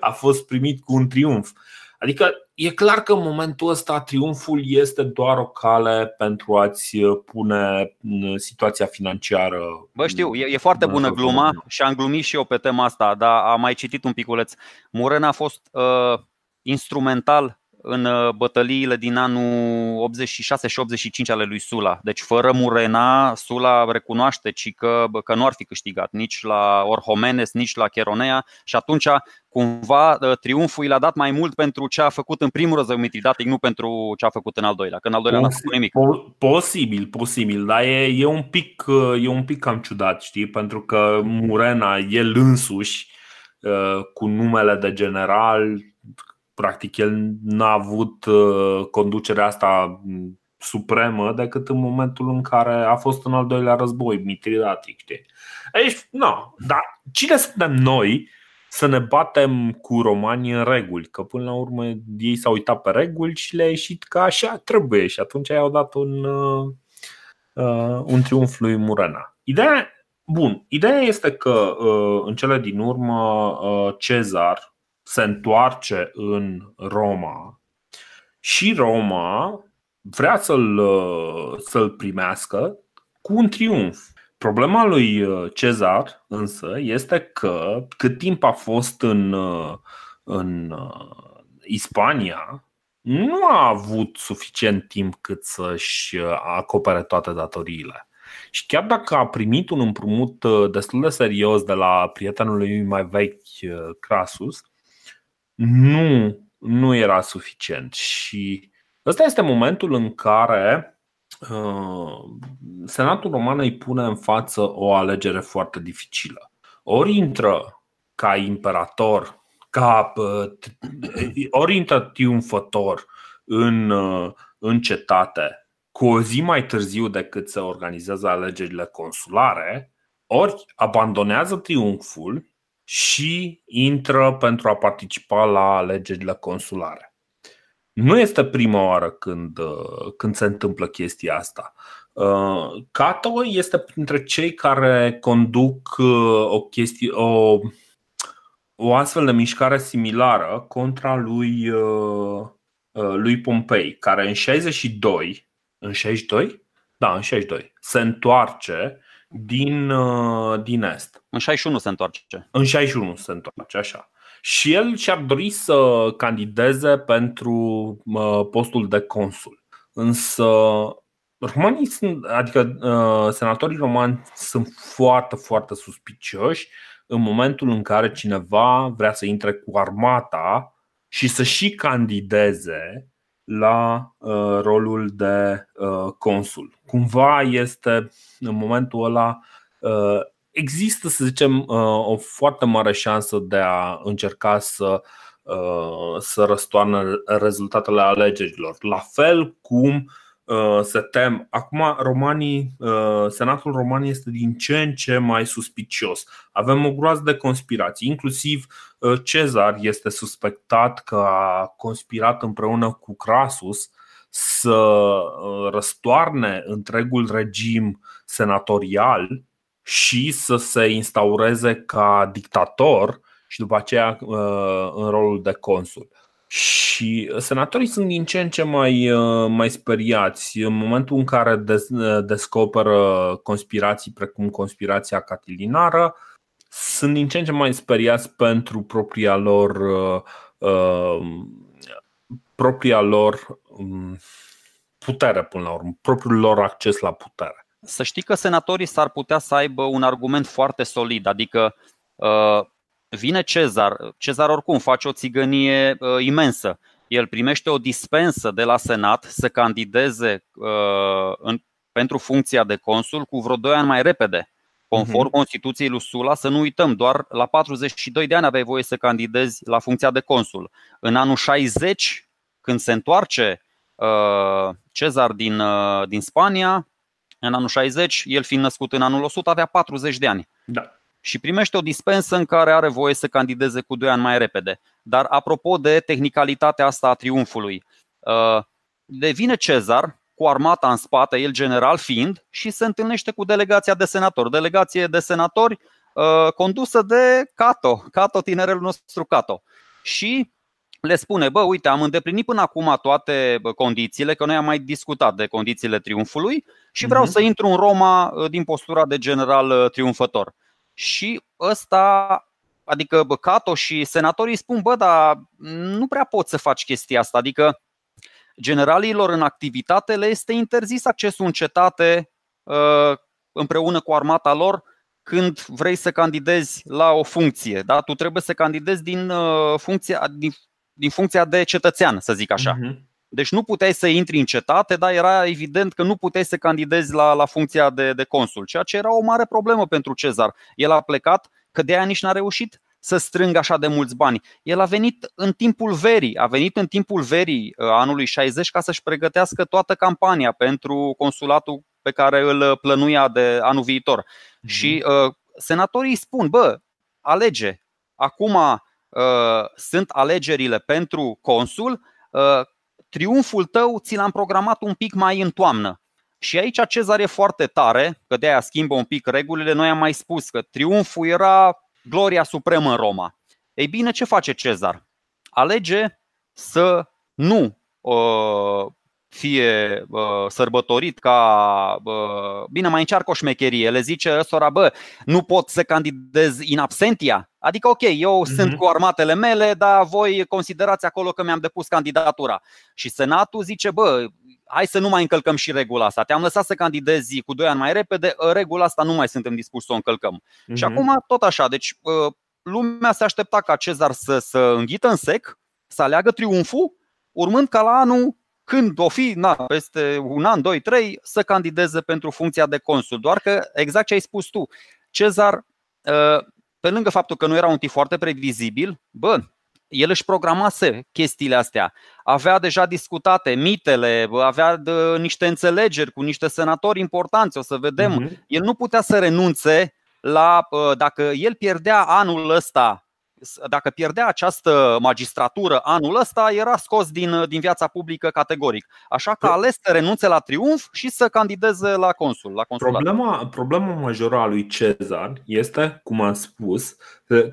[0.00, 1.50] a fost primit cu un triumf.
[1.98, 7.96] Adică e clar că în momentul ăsta triumful este doar o cale pentru a-ți pune
[8.36, 9.60] situația financiară.
[9.92, 13.14] Bă, știu, e, e foarte bună gluma și am glumit și eu pe tema asta,
[13.14, 14.52] dar am mai citit un piculeț.
[14.90, 16.18] Murena a fost uh,
[16.62, 21.98] instrumental în uh, bătăliile din anul 86 și 85 ale lui Sula.
[22.02, 27.52] Deci fără Murena, Sula recunoaște ci că, că nu ar fi câștigat nici la Orhomenes,
[27.52, 29.06] nici la Cheronea și atunci
[29.48, 33.46] cumva uh, triumful l-a dat mai mult pentru ce a făcut în primul război mitridatic,
[33.46, 35.92] nu pentru ce a făcut în al doilea, că în al doilea n-a făcut nimic.
[36.38, 40.80] Posibil, posibil, dar e, e, un pic, uh, e un pic cam ciudat, știi, pentru
[40.80, 43.08] că Murena, el însuși,
[44.14, 45.76] cu numele de general,
[46.60, 50.00] practic el n-a avut uh, conducerea asta
[50.58, 54.98] supremă decât în momentul în care a fost în al doilea război mitridatic.
[54.98, 55.26] Știi?
[55.72, 58.28] Aici, nu, dar cine suntem noi
[58.68, 61.06] să ne batem cu romanii în reguli?
[61.06, 61.84] Că până la urmă
[62.18, 65.94] ei s-au uitat pe reguli și le-a ieșit că așa trebuie și atunci i-au dat
[65.94, 66.66] un, uh,
[67.54, 69.36] uh, un triumf lui Murena.
[69.42, 69.88] Ideea,
[70.24, 74.70] bun, ideea este că uh, în cele din urmă uh, Cezar
[75.10, 77.60] se întoarce în Roma
[78.40, 79.64] și Roma
[80.00, 80.80] vrea să-l,
[81.58, 82.78] să-l primească
[83.20, 83.98] cu un triumf.
[84.38, 89.36] Problema lui Cezar însă este că cât timp a fost în,
[90.24, 90.74] în
[91.64, 92.64] Ispania,
[93.00, 96.18] nu a avut suficient timp cât să-și
[96.56, 98.08] acopere toate datoriile.
[98.50, 103.06] Și chiar dacă a primit un împrumut destul de serios de la prietenul lui mai
[103.06, 103.42] vechi,
[104.00, 104.69] Crasus,
[105.66, 107.92] nu, nu era suficient.
[107.92, 108.70] Și
[109.06, 110.98] ăsta este momentul în care
[111.40, 112.18] uh,
[112.84, 116.52] Senatul Roman îi pune în față o alegere foarte dificilă.
[116.82, 117.82] Ori intră
[118.14, 119.38] ca imperator
[119.70, 120.12] ca
[121.50, 123.04] ori intră triumfător
[123.44, 123.90] în,
[124.58, 129.92] în cetate cu o zi mai târziu decât se organizează alegerile consulare,
[130.26, 132.49] ori abandonează triumful
[132.92, 137.14] și intră pentru a participa la alegerile consulare.
[137.92, 139.58] Nu este prima oară când,
[140.16, 141.74] când se întâmplă chestia asta.
[142.90, 145.96] Cato este printre cei care conduc
[146.48, 147.58] o, chestie, o,
[148.74, 151.70] o astfel de mișcare similară contra lui,
[152.92, 156.64] lui Pompei, care în 62 în 62?
[156.96, 157.72] Da, în 62.
[157.80, 159.00] Se întoarce
[159.32, 161.24] din, uh, din Est.
[161.28, 162.48] În 61 se întoarce.
[162.50, 164.10] În 61 se întoarce, așa.
[164.40, 167.52] Și el și-ar dori să candideze pentru
[168.04, 169.64] uh, postul de consul.
[169.92, 170.46] Însă
[171.38, 176.68] romanii sunt, adică uh, senatorii romani sunt foarte, foarte suspicioși
[177.06, 180.74] în momentul în care cineva vrea să intre cu armata
[181.08, 183.09] și să și candideze
[183.58, 186.72] la uh, rolul de uh, consul.
[186.86, 189.40] Cumva este în momentul ăla
[189.80, 190.20] uh,
[190.50, 191.64] există, să zicem,
[192.06, 195.02] o foarte mare șansă de a încerca să
[196.18, 198.76] să răstoarnă rezultatele alegerilor.
[198.80, 200.12] La fel cum Uh,
[200.82, 201.46] se tem.
[201.50, 206.24] Acum, romanii, uh, Senatul Roman este din ce în ce mai suspicios.
[206.52, 208.66] Avem o groază de conspirații, inclusiv
[208.98, 213.90] uh, Cezar este suspectat că a conspirat împreună cu Crasus
[214.30, 215.20] să
[215.70, 219.42] răstoarne întregul regim senatorial
[219.82, 224.18] și să se instaureze ca dictator și după aceea
[224.94, 226.08] în rolul de consul.
[226.50, 231.56] Și senatorii sunt din ce în ce mai, uh, mai speriați în momentul în care
[231.56, 236.14] des, uh, descoperă conspirații precum conspirația catilinară,
[236.68, 240.22] sunt din ce în ce mai speriați pentru propria lor uh,
[240.58, 241.20] uh,
[242.54, 244.18] propria lor um,
[244.98, 247.66] putere până la urmă, propriul lor acces la putere.
[247.82, 251.74] Să știi că senatorii s-ar putea să aibă un argument foarte solid, adică
[252.14, 252.66] uh,
[253.10, 256.78] Vine Cezar, Cezar oricum face o țigănie uh, imensă.
[257.08, 263.24] El primește o dispensă de la Senat să candideze uh, în, pentru funcția de consul
[263.24, 264.52] cu vreo 2 ani mai repede.
[264.88, 265.32] Conform uh-huh.
[265.32, 269.68] Constituției lui Sula, să nu uităm, doar la 42 de ani aveai voie să candidezi
[269.68, 270.70] la funcția de consul.
[271.00, 272.28] În anul 60,
[272.60, 273.62] când se întoarce
[273.94, 276.88] uh, Cezar din, uh, din Spania,
[277.38, 280.48] în anul 60, el fiind născut în anul 100, avea 40 de ani.
[280.64, 284.38] Da și primește o dispensă în care are voie să candideze cu 2 ani mai
[284.38, 284.80] repede.
[285.02, 287.84] Dar apropo de tehnicalitatea asta a triumfului,
[288.18, 288.62] uh,
[289.04, 294.04] devine Cezar cu armata în spate, el general fiind, și se întâlnește cu delegația de
[294.04, 294.50] senatori.
[294.50, 295.78] Delegație de senatori
[296.14, 299.62] uh, condusă de Cato, Cato, tinerelul nostru Cato.
[300.02, 300.52] Și
[301.00, 305.34] le spune, bă, uite, am îndeplinit până acum toate condițiile, că noi am mai discutat
[305.34, 307.30] de condițiile triumfului și vreau uh-huh.
[307.30, 310.54] să intru în Roma uh, din postura de general triumfător.
[310.92, 312.44] Și ăsta,
[312.84, 315.38] adică Cato și senatorii spun, bă, dar
[315.98, 317.38] nu prea poți să faci chestia asta.
[317.38, 317.80] Adică
[318.60, 322.30] generalilor în activitate le este interzis accesul în cetate
[322.62, 323.16] uh,
[323.52, 324.82] împreună cu armata lor
[325.22, 327.82] când vrei să candidezi la o funcție.
[327.82, 328.00] Da?
[328.00, 330.52] Tu trebuie să candidezi din, uh, funcția, din,
[330.92, 332.78] din funcția de cetățean, să zic așa.
[332.78, 333.09] Uh-huh.
[333.32, 337.12] Deci nu puteai să intri în cetate, dar era evident că nu puteai să candidezi
[337.12, 340.54] la, la funcția de, de consul, ceea ce era o mare problemă pentru Cezar.
[340.74, 344.40] El a plecat că de aia nici n-a reușit să strângă așa de mulți bani.
[344.62, 348.80] El a venit în timpul verii, a venit în timpul verii uh, anului 60 ca
[348.80, 354.22] să-și pregătească toată campania pentru consulatul pe care îl uh, plănuia de anul viitor.
[354.22, 354.66] Mm-hmm.
[354.66, 356.80] Și uh, senatorii spun, bă,
[357.20, 357.82] alege,
[358.14, 362.00] acum uh, sunt alegerile pentru consul,
[362.30, 362.60] uh,
[363.10, 366.00] triumful tău ți l-am programat un pic mai în toamnă.
[366.38, 369.72] Și aici Cezar e foarte tare, că de aia schimbă un pic regulile.
[369.72, 373.38] Noi am mai spus că triumful era gloria supremă în Roma.
[373.74, 375.06] Ei bine, ce face Cezar?
[375.50, 376.06] Alege
[376.52, 378.86] să nu uh,
[379.30, 382.00] fie uh, sărbătorit ca.
[382.04, 383.90] Uh, bine, mai încearcă o șmecherie.
[383.90, 384.92] Le zice ăstora, bă,
[385.24, 387.50] nu pot să candidez in absentia.
[387.58, 388.54] Adică, ok, eu uh-huh.
[388.54, 392.60] sunt cu armatele mele, dar voi considerați acolo că mi-am depus candidatura.
[392.94, 394.26] Și Senatul zice, bă,
[394.64, 396.22] hai să nu mai încălcăm și regula asta.
[396.22, 399.86] Te-am lăsat să candidezi cu 2 ani mai repede, regula asta nu mai suntem dispuși
[399.86, 400.42] să o încălcăm.
[400.42, 400.74] Uh-huh.
[400.74, 405.16] Și acum tot așa, deci uh, lumea se aștepta ca Cezar să, să înghită în
[405.16, 406.92] sec, să aleagă triumful,
[407.32, 408.38] urmând ca la anul
[408.70, 413.20] când o fi, na, peste un an, doi, trei, să candideze pentru funcția de consul.
[413.20, 414.68] Doar că, exact ce ai spus tu,
[415.10, 415.66] Cezar,
[416.06, 416.46] ă,
[416.80, 419.38] pe lângă faptul că nu era un tip foarte previzibil, bă,
[419.88, 421.92] el își programase chestiile astea.
[422.24, 428.28] Avea deja discutate mitele, avea de, niște înțelegeri cu niște senatori importanți, o să vedem.
[428.28, 428.46] Uh-huh.
[428.46, 430.66] El nu putea să renunțe la.
[430.96, 433.09] Dacă el pierdea anul ăsta
[433.68, 438.86] dacă pierdea această magistratură anul ăsta, era scos din, din viața publică categoric.
[439.08, 442.52] Așa că a ales să renunțe la triumf și să candideze la consul.
[442.52, 446.96] La problema, problema majoră a lui Cezar este, cum am spus,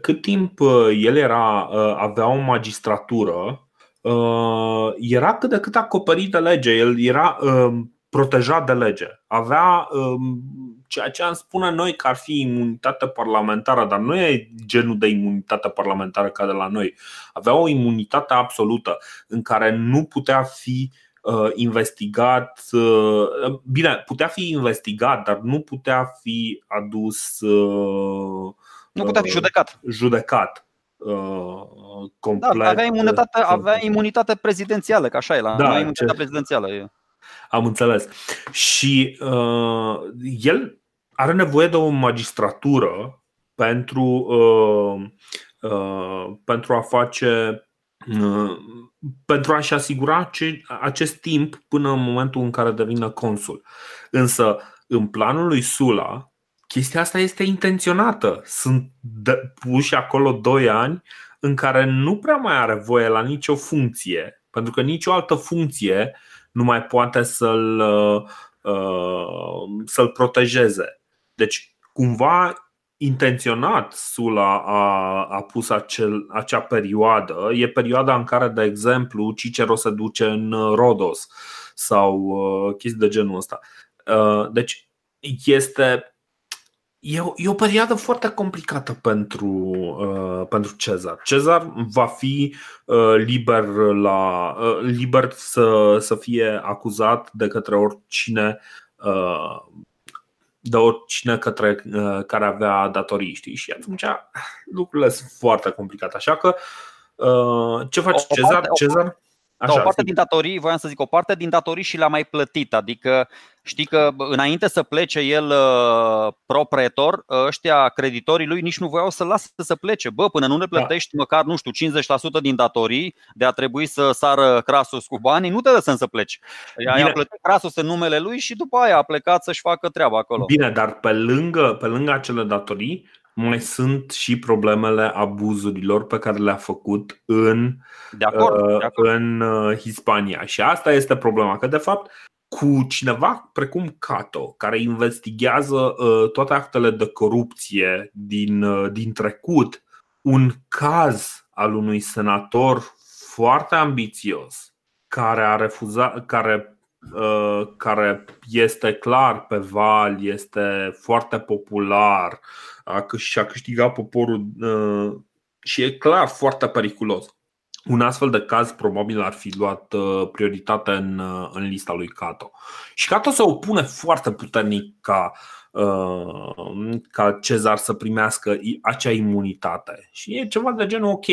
[0.01, 3.67] cât timp uh, el era, uh, avea o magistratură,
[4.01, 6.71] uh, era cât de cât acoperit de lege.
[6.71, 7.37] El era
[8.09, 9.07] protejat de lege.
[9.27, 10.41] Avea um,
[10.87, 15.07] ceea ce am spune noi că ar fi imunitate parlamentară, dar nu e genul de
[15.07, 16.95] imunitate parlamentară ca de la noi.
[17.33, 22.61] Avea o imunitate absolută în care nu putea fi uh, investigat.
[22.71, 27.39] Uh, bine, putea fi investigat, dar nu putea fi adus.
[27.39, 28.53] Uh,
[28.91, 29.79] nu putea fi judecat.
[29.87, 30.67] Judecat.
[32.19, 32.57] complet.
[32.57, 36.13] Da, avea imunitate, avea imunitate prezidențială, că așa e la da, imunitatea ce...
[36.13, 36.67] prezidențială.
[36.71, 36.91] E.
[37.49, 38.07] Am înțeles.
[38.51, 39.95] Și uh,
[40.41, 40.81] el
[41.11, 43.23] are nevoie de o magistratură
[43.55, 45.05] pentru, uh,
[45.71, 47.61] uh, pentru a face
[48.21, 48.57] uh,
[49.25, 53.65] pentru a-și asigura ce, acest timp până în momentul în care devine consul.
[54.11, 56.31] Însă, în planul lui Sula,
[56.67, 58.41] chestia asta este intenționată.
[58.43, 58.91] Sunt
[59.59, 61.01] puși acolo doi ani
[61.39, 66.15] în care nu prea mai are voie la nicio funcție, pentru că nicio altă funcție
[66.51, 71.01] nu mai poate să-l, uh, să-l protejeze.
[71.33, 72.53] Deci, cumva
[72.97, 77.49] intenționat Sula a, a pus acel, acea perioadă.
[77.53, 81.27] E perioada în care, de exemplu, Cicero se duce în Rodos
[81.75, 83.59] sau uh, chestii de genul ăsta.
[84.05, 84.89] Uh, deci,
[85.45, 86.16] este
[87.09, 91.19] E o, e o perioadă foarte complicată pentru, uh, pentru Cezar.
[91.23, 92.55] Cezar va fi
[92.85, 98.59] uh, liber, la, uh, liber să, să fie acuzat de către oricine
[98.95, 99.61] uh,
[100.59, 103.55] de oricine către, uh, care avea datorii, știi?
[103.55, 104.03] Și atunci
[104.65, 106.15] lucrurile sunt foarte complicate.
[106.15, 106.55] Așa că
[107.15, 108.67] uh, ce face Cezar?
[108.73, 109.17] Cezar
[109.57, 112.07] Așa, da, o parte din datorii, voiam să zic, o parte din datorii și le-a
[112.07, 112.73] mai plătit.
[112.73, 113.29] Adică
[113.63, 119.23] știi că înainte să plece el uh, proprietor, ăștia creditorii lui nici nu voiau să
[119.23, 120.09] lasă să plece.
[120.09, 120.77] Bă, până nu ne da.
[120.77, 121.17] plătești da.
[121.21, 121.89] măcar, nu știu,
[122.39, 126.07] 50% din datorii de a trebui să sară Crasus cu banii, nu te lăsăm să
[126.07, 126.39] pleci.
[126.97, 130.45] I-a plătit Crasus în numele lui și după aia a plecat să-și facă treaba acolo.
[130.45, 133.09] Bine, dar pe lângă, pe lângă acele datorii,
[133.39, 137.75] mai sunt și problemele abuzurilor pe care le-a făcut în,
[138.11, 139.09] de acord, uh, de acord.
[139.09, 140.45] în uh, Hispania.
[140.45, 142.11] Și asta este problema, că de fapt
[142.47, 149.83] cu cineva precum Cato, care investigează uh, toate actele de corupție din, din trecut,
[150.21, 152.95] un caz al unui senator
[153.35, 154.73] foarte ambițios
[155.07, 156.76] care a refuzat, care
[157.77, 162.39] care este clar pe val, este foarte popular,
[163.17, 165.15] și a câștigat poporul uh,
[165.59, 167.25] și e clar foarte periculos.
[167.85, 172.07] Un astfel de caz probabil ar fi luat uh, prioritate în, uh, în lista lui
[172.07, 172.51] Cato.
[172.93, 175.31] Și Cato se opune foarte puternic ca,
[177.11, 180.09] ca Cezar să primească acea imunitate.
[180.11, 181.25] Și e ceva de genul ok.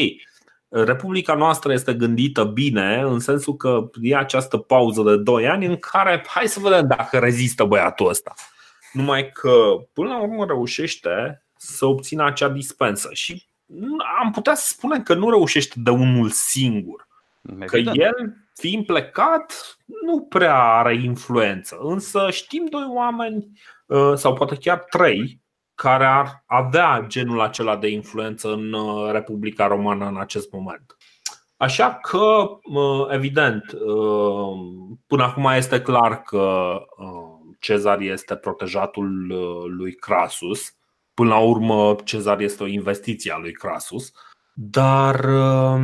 [0.83, 5.77] Republica noastră este gândită bine în sensul că e această pauză de 2 ani în
[5.77, 8.35] care hai să vedem dacă rezistă băiatul ăsta.
[8.93, 13.47] Numai că până la urmă reușește să obțină acea dispensă și
[14.23, 17.09] am putea să spunem că nu reușește de unul singur.
[17.67, 21.77] Că el, fiind plecat, nu prea are influență.
[21.81, 25.41] Însă știm doi oameni, uh, sau poate chiar trei,
[25.75, 30.97] care ar avea genul acela de influență în uh, Republica Romană în acest moment.
[31.57, 33.65] Așa că, uh, evident,
[35.07, 36.77] până acum este clar că
[37.61, 39.27] Cezar este protejatul
[39.77, 40.75] lui Crasus
[41.15, 44.13] Până la urmă, Cezar este o investiție a lui Crasus,
[44.55, 45.81] dar uh,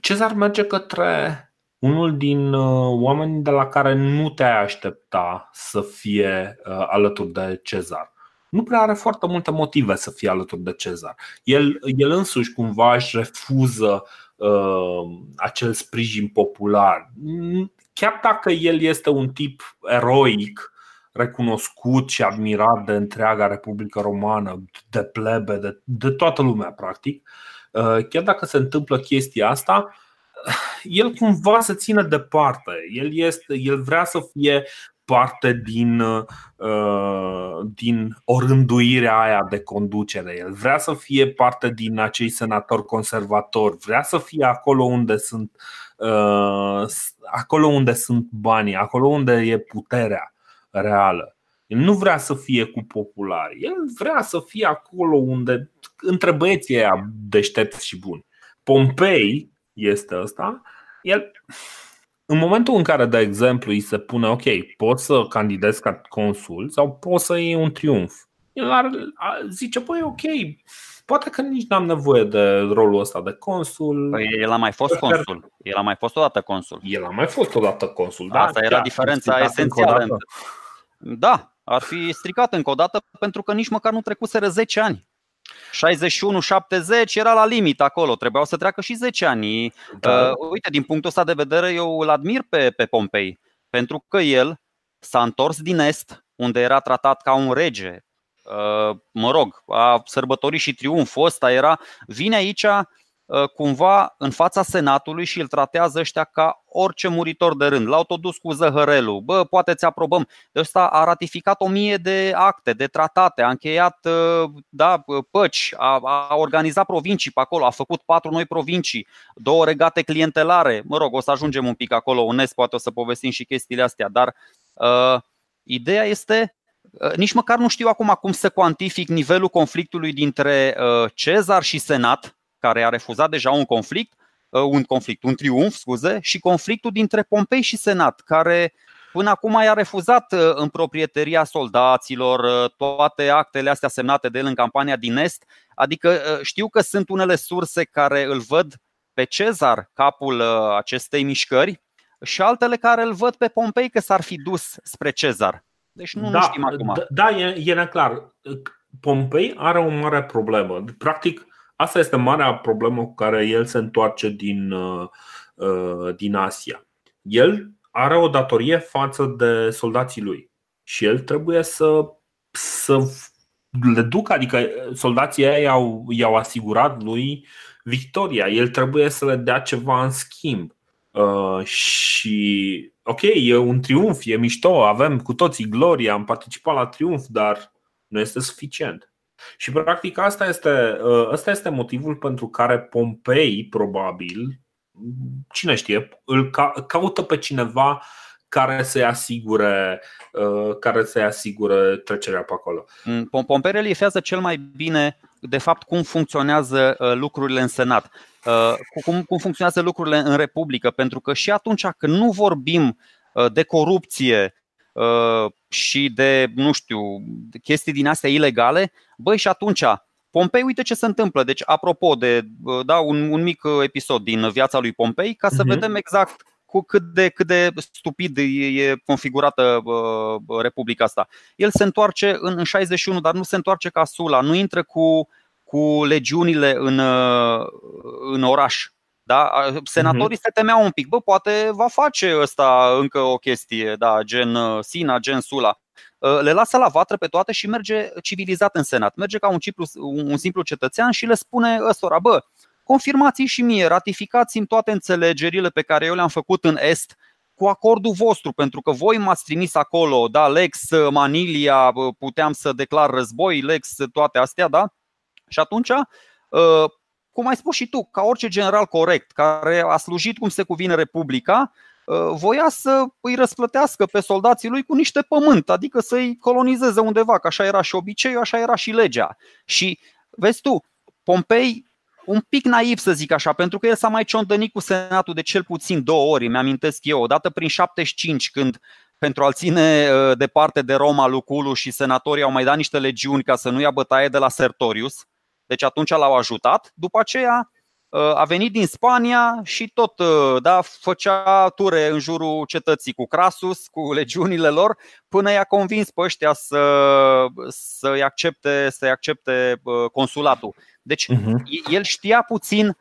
[0.00, 1.44] Cezar merge către
[1.78, 7.60] unul din uh, oamenii de la care nu te-ai aștepta să fie uh, alături de
[7.62, 8.12] Cezar.
[8.50, 11.16] Nu prea are foarte multe motive să fie alături de Cezar.
[11.42, 14.02] El, el însuși cumva își refuză
[14.36, 17.10] uh, acel sprijin popular.
[17.92, 20.72] Chiar dacă el este un tip eroic,
[21.12, 27.28] recunoscut și admirat de întreaga Republică Romană, de plebe, de, de toată lumea, practic.
[27.70, 29.94] Uh, chiar dacă se întâmplă chestia asta,
[30.82, 32.72] el cumva se ține departe.
[32.92, 34.66] El, este, el vrea să fie
[35.10, 36.02] parte din,
[37.74, 40.36] din orânduirea aia de conducere.
[40.38, 45.50] El vrea să fie parte din acei senatori conservatori, vrea să fie acolo unde sunt
[47.32, 50.34] acolo unde sunt banii, acolo unde e puterea
[50.70, 51.36] reală.
[51.66, 56.76] El nu vrea să fie cu populari, el vrea să fie acolo unde între băieții
[56.76, 58.26] aia deștepți și buni.
[58.62, 60.62] Pompei este ăsta,
[61.02, 61.30] el
[62.30, 64.42] în momentul în care, de exemplu, îi se pune ok,
[64.76, 68.14] poți să candidezi ca consul sau poți să iei un triumf.
[68.52, 68.90] El ar,
[69.48, 70.20] zice, păi ok,
[71.04, 74.08] poate că nici n-am nevoie de rolul ăsta de consul.
[74.10, 75.52] Păi el a mai fost consul.
[75.62, 76.80] El a mai fost odată consul.
[76.82, 78.40] El a mai fost odată consul, da.
[78.40, 80.16] Asta era diferența esențială.
[80.98, 85.08] Da, ar fi stricat încă o dată pentru că nici măcar nu trecuseră 10 ani.
[85.50, 89.72] 61-70 era la limit acolo, trebuiau să treacă și 10 ani.
[90.00, 90.30] Da.
[90.30, 93.38] Uh, uite, din punctul ăsta de vedere, eu îl admir pe, pe Pompei,
[93.70, 94.60] pentru că el
[94.98, 97.98] s-a întors din Est, unde era tratat ca un rege.
[98.44, 102.80] Uh, mă rog, a sărbătorit și triumful ăsta era, vine aici Uh,
[103.54, 107.88] cumva în fața Senatului și îl tratează ăștia ca orice muritor de rând.
[107.88, 109.20] L-au tot dus cu zăhărelul.
[109.20, 110.28] Bă, poate ți aprobăm.
[110.52, 115.74] De ăsta a ratificat o mie de acte, de tratate, a încheiat uh, da, păci,
[115.76, 120.82] a, a organizat provincii pe acolo, a făcut patru noi provincii, două regate clientelare.
[120.84, 123.82] Mă rog, o să ajungem un pic acolo, unesc, poate o să povestim și chestiile
[123.82, 124.34] astea, dar
[124.72, 125.20] uh,
[125.62, 126.54] ideea este
[126.90, 130.76] uh, nici măcar nu știu acum cum să cuantific nivelul conflictului dintre
[131.14, 134.12] Cezar și Senat, care a refuzat deja un conflict,
[134.48, 138.72] uh, un conflict, un triumf, scuze, și conflictul dintre Pompei și Senat, care
[139.12, 144.46] până acum i-a refuzat uh, în proprieteria soldaților uh, toate actele astea semnate de el
[144.46, 145.44] în campania din Est.
[145.74, 148.74] Adică știu că sunt unele surse care îl văd
[149.12, 150.42] pe Cezar, capul
[150.76, 151.80] acestei mișcări,
[152.22, 155.64] și altele care îl văd pe Pompei că s-ar fi dus spre Cezar.
[155.92, 156.92] Deci nu, da, nu știm acum.
[156.94, 158.34] Da, da e, e neclar.
[159.00, 160.84] Pompei are o mare problemă.
[160.98, 161.46] Practic,
[161.80, 165.08] Asta este marea problemă cu care el se întoarce din, uh,
[165.54, 166.86] uh, din Asia.
[167.22, 170.50] El are o datorie față de soldații lui
[170.82, 172.04] și el trebuie să,
[172.50, 172.98] să
[173.94, 177.46] le ducă, adică soldații ei i-au, i-au asigurat lui
[177.84, 178.48] victoria.
[178.48, 180.72] El trebuie să le dea ceva în schimb.
[181.10, 186.86] Uh, și ok, e un triumf, e mișto, avem cu toții gloria, am participat la
[186.86, 187.72] triumf, dar
[188.06, 189.10] nu este suficient.
[189.56, 190.68] Și practic asta este,
[191.30, 194.60] asta uh, este motivul pentru care Pompei, probabil,
[195.52, 196.50] cine știe, îl
[196.86, 198.02] caută pe cineva
[198.48, 202.84] care să-i asigure, uh, care să-i asigure trecerea pe acolo.
[203.04, 208.10] Mm, Pompei reliefează cel mai bine, de fapt, cum funcționează uh, lucrurile în Senat,
[209.04, 212.98] cum, cum funcționează lucrurile în Republică, pentru că și atunci când nu vorbim
[213.52, 214.54] de corupție,
[214.92, 217.00] Uh, și de, nu știu,
[217.62, 219.84] chestii din astea ilegale, băi, și atunci
[220.30, 221.44] Pompei, uite ce se întâmplă.
[221.44, 225.48] Deci, apropo de uh, da, un, un mic uh, episod din viața lui Pompei, ca
[225.48, 225.66] să uh-huh.
[225.68, 231.28] vedem exact cu cât de, cât de stupid e configurată uh, Republica asta.
[231.56, 235.28] El se întoarce în, în 61, dar nu se întoarce ca Sula, nu intră cu,
[235.64, 237.66] cu legiunile în, uh,
[238.32, 238.88] în oraș.
[239.30, 239.50] Da?
[239.84, 240.40] Senatorii uh-huh.
[240.40, 244.84] se temeau un pic, bă, poate va face ăsta încă o chestie, da, gen uh,
[244.84, 245.78] Sina, gen Sula.
[246.18, 249.14] Uh, le lasă la vatră pe toate și merge civilizat în Senat.
[249.14, 252.44] Merge ca un, ciplu, un simplu cetățean și le spune ăstora, bă,
[252.82, 257.16] confirmați și mie, ratificați-mi toate înțelegerile pe care eu le-am făcut în Est
[257.54, 260.78] cu acordul vostru, pentru că voi m-ați trimis acolo, da, Lex
[261.10, 264.92] Manilia, puteam să declar război, Lex toate astea, da?
[265.48, 265.90] Și atunci
[267.32, 270.94] cum ai spus și tu, ca orice general corect care a slujit cum se cuvine
[270.94, 271.72] Republica,
[272.04, 277.38] uh, voia să îi răsplătească pe soldații lui cu niște pământ, adică să-i colonizeze undeva,
[277.38, 279.36] că așa era și obiceiul, așa era și legea.
[279.64, 279.98] Și
[280.30, 280.84] vezi tu,
[281.22, 281.90] Pompei
[282.24, 285.42] un pic naiv să zic așa, pentru că el s-a mai ciondănit cu Senatul de
[285.42, 288.78] cel puțin două ori, mi-amintesc eu, odată prin 75 când
[289.18, 293.42] pentru a-l ține uh, departe de Roma Luculu și senatorii au mai dat niște legiuni
[293.42, 295.26] ca să nu ia bătaie de la Sertorius,
[295.70, 296.92] deci atunci l-au ajutat.
[296.94, 297.70] După aceea
[298.08, 303.26] uh, a venit din Spania și tot uh, da, făcea ture în jurul cetății cu
[303.26, 304.96] Crasus, cu legiunile lor,
[305.28, 310.74] până i-a convins pe ăștia să, să-i accepte, să accepte uh, consulatul.
[311.02, 311.90] Deci uh-huh.
[311.90, 312.96] el știa puțin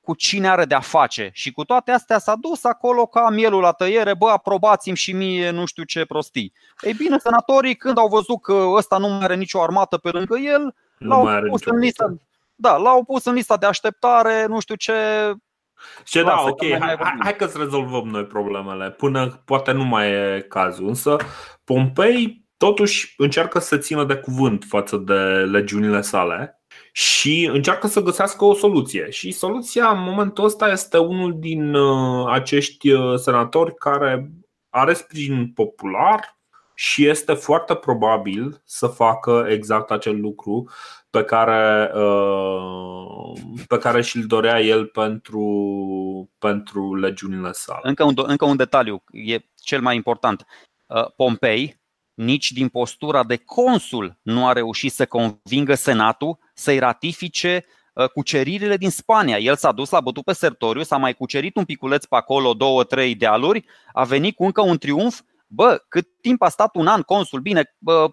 [0.00, 3.72] cu cine are de-a face și cu toate astea s-a dus acolo ca mielul la
[3.72, 6.52] tăiere, bă, aprobați-mi și mie nu știu ce prostii.
[6.80, 10.38] Ei bine, senatorii când au văzut că ăsta nu mai are nicio armată pe lângă
[10.38, 10.74] el,
[11.08, 12.14] L-au pus în lista,
[12.54, 14.92] da, l-au pus în lista de așteptare, nu știu ce,
[16.04, 18.90] Și da, ok, hai, hai, hai că să rezolvăm noi problemele.
[18.90, 20.88] Până poate nu mai e cazul.
[20.88, 21.16] Însă
[21.64, 25.14] Pompei totuși încearcă să țină de cuvânt față de
[25.50, 29.10] legiunile sale și încearcă să găsească o soluție.
[29.10, 34.30] Și soluția în momentul ăsta este unul din uh, acești uh, senatori care
[34.70, 36.38] are sprijin popular
[36.74, 40.70] și este foarte probabil să facă exact acel lucru
[41.10, 47.80] pe care, uh, pe care și-l dorea el pentru, pentru legiunile sale.
[47.82, 50.46] Încă un, încă un detaliu, e cel mai important.
[51.16, 51.82] Pompei,
[52.14, 58.76] nici din postura de consul nu a reușit să convingă Senatul să-i ratifice uh, cuceririle
[58.76, 59.38] din Spania.
[59.38, 62.84] El s-a dus, la bătut pe Sertoriu, s-a mai cucerit un piculeț pe acolo, două,
[62.84, 65.20] trei dealuri, a venit cu încă un triumf
[65.54, 68.06] Bă, cât timp a stat un an consul, bine, bă,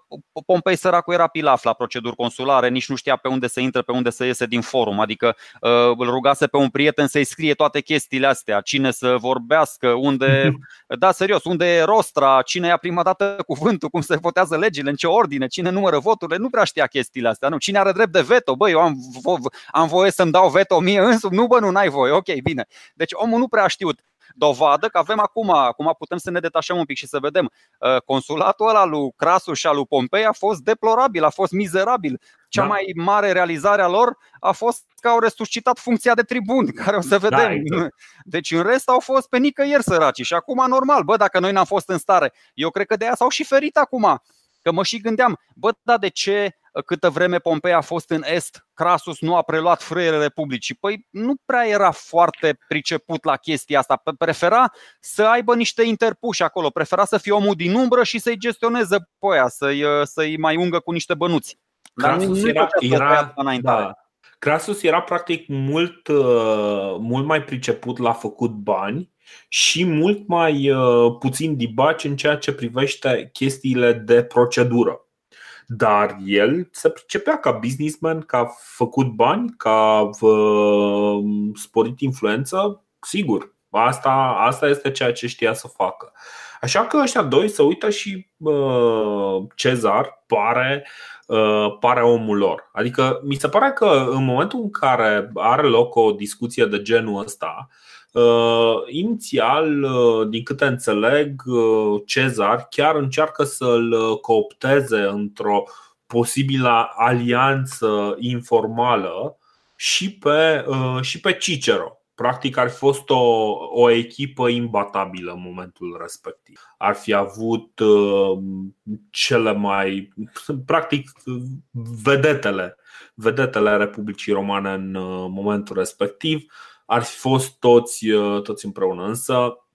[0.45, 3.91] Pompei săracu era pilaf la proceduri consulare, nici nu știa pe unde să intre, pe
[3.91, 7.81] unde să iese din forum, adică uh, îl rugase pe un prieten să-i scrie toate
[7.81, 10.51] chestiile astea, cine să vorbească, unde,
[10.99, 14.95] da, serios, unde e rostra, cine ia prima dată cuvântul, cum se votează legile, în
[14.95, 18.21] ce ordine, cine numără voturile, nu prea știa chestiile astea, nu, cine are drept de
[18.21, 21.69] veto, bă, eu am, vo- am voie să-mi dau veto mie însumi, nu bă, nu,
[21.69, 22.65] n-ai voie, ok, bine.
[22.93, 23.99] Deci omul nu prea a știut
[24.35, 27.51] dovadă că avem acum, acum putem să ne detașăm un pic și să vedem.
[27.79, 32.21] Uh, consulatul ăla lui Crasu și al lui Pompei a fost deplorabil, a fost mizerabil.
[32.47, 32.67] Cea da.
[32.67, 37.01] mai mare realizare a lor a fost că au resuscitat funcția de tribun, care o
[37.01, 37.39] să da, vedem.
[37.39, 37.95] Da, exact.
[38.23, 41.65] Deci în rest au fost pe nicăieri săraci și acum normal, bă, dacă noi n-am
[41.65, 44.21] fost în stare, eu cred că de aia s-au și ferit acum.
[44.61, 46.55] Că mă și gândeam, bă, dar de ce
[46.85, 50.75] câtă vreme Pompei a fost în Est, Crasus nu a preluat frâiele Republicii.
[50.75, 54.01] Păi nu prea era foarte priceput la chestia asta.
[54.17, 58.97] Prefera să aibă niște interpuși acolo, prefera să fie omul din umbră și să-i gestioneze
[58.97, 61.59] pe aia, să-i, să-i mai ungă cu niște bănuți.
[61.93, 63.93] Crasus era, era, da.
[64.39, 69.11] Crasus era practic mult, uh, mult mai priceput la făcut bani
[69.47, 75.05] și mult mai uh, puțin dibaci în ceea ce privește chestiile de procedură.
[75.73, 83.55] Dar el se pricepea ca businessman, ca făcut bani, ca uh, sporit influență, sigur.
[83.69, 86.11] Asta, asta este ceea ce știa să facă.
[86.61, 90.87] Așa că ăștia doi se uită și uh, Cezar pare,
[91.27, 92.69] uh, pare omul lor.
[92.73, 97.23] Adică mi se pare că în momentul în care are loc o discuție de genul
[97.23, 98.00] ăsta, Uh,
[98.87, 105.63] inițial, uh, din câte înțeleg, uh, Cezar chiar încearcă să-l coopteze într-o
[106.05, 109.37] posibilă alianță informală
[109.75, 110.65] și pe,
[111.01, 112.01] și pe Cicero.
[112.21, 116.61] Practic ar fi fost o, o echipă imbatabilă în momentul respectiv.
[116.77, 118.37] Ar fi avut uh,
[119.09, 120.13] cele mai.
[120.65, 121.11] practic,
[122.03, 122.75] vedetele,
[123.13, 126.45] vedetele Republicii Romane în uh, momentul respectiv
[126.91, 129.05] ar fi fost toți, uh, toți împreună.
[129.05, 129.65] Însă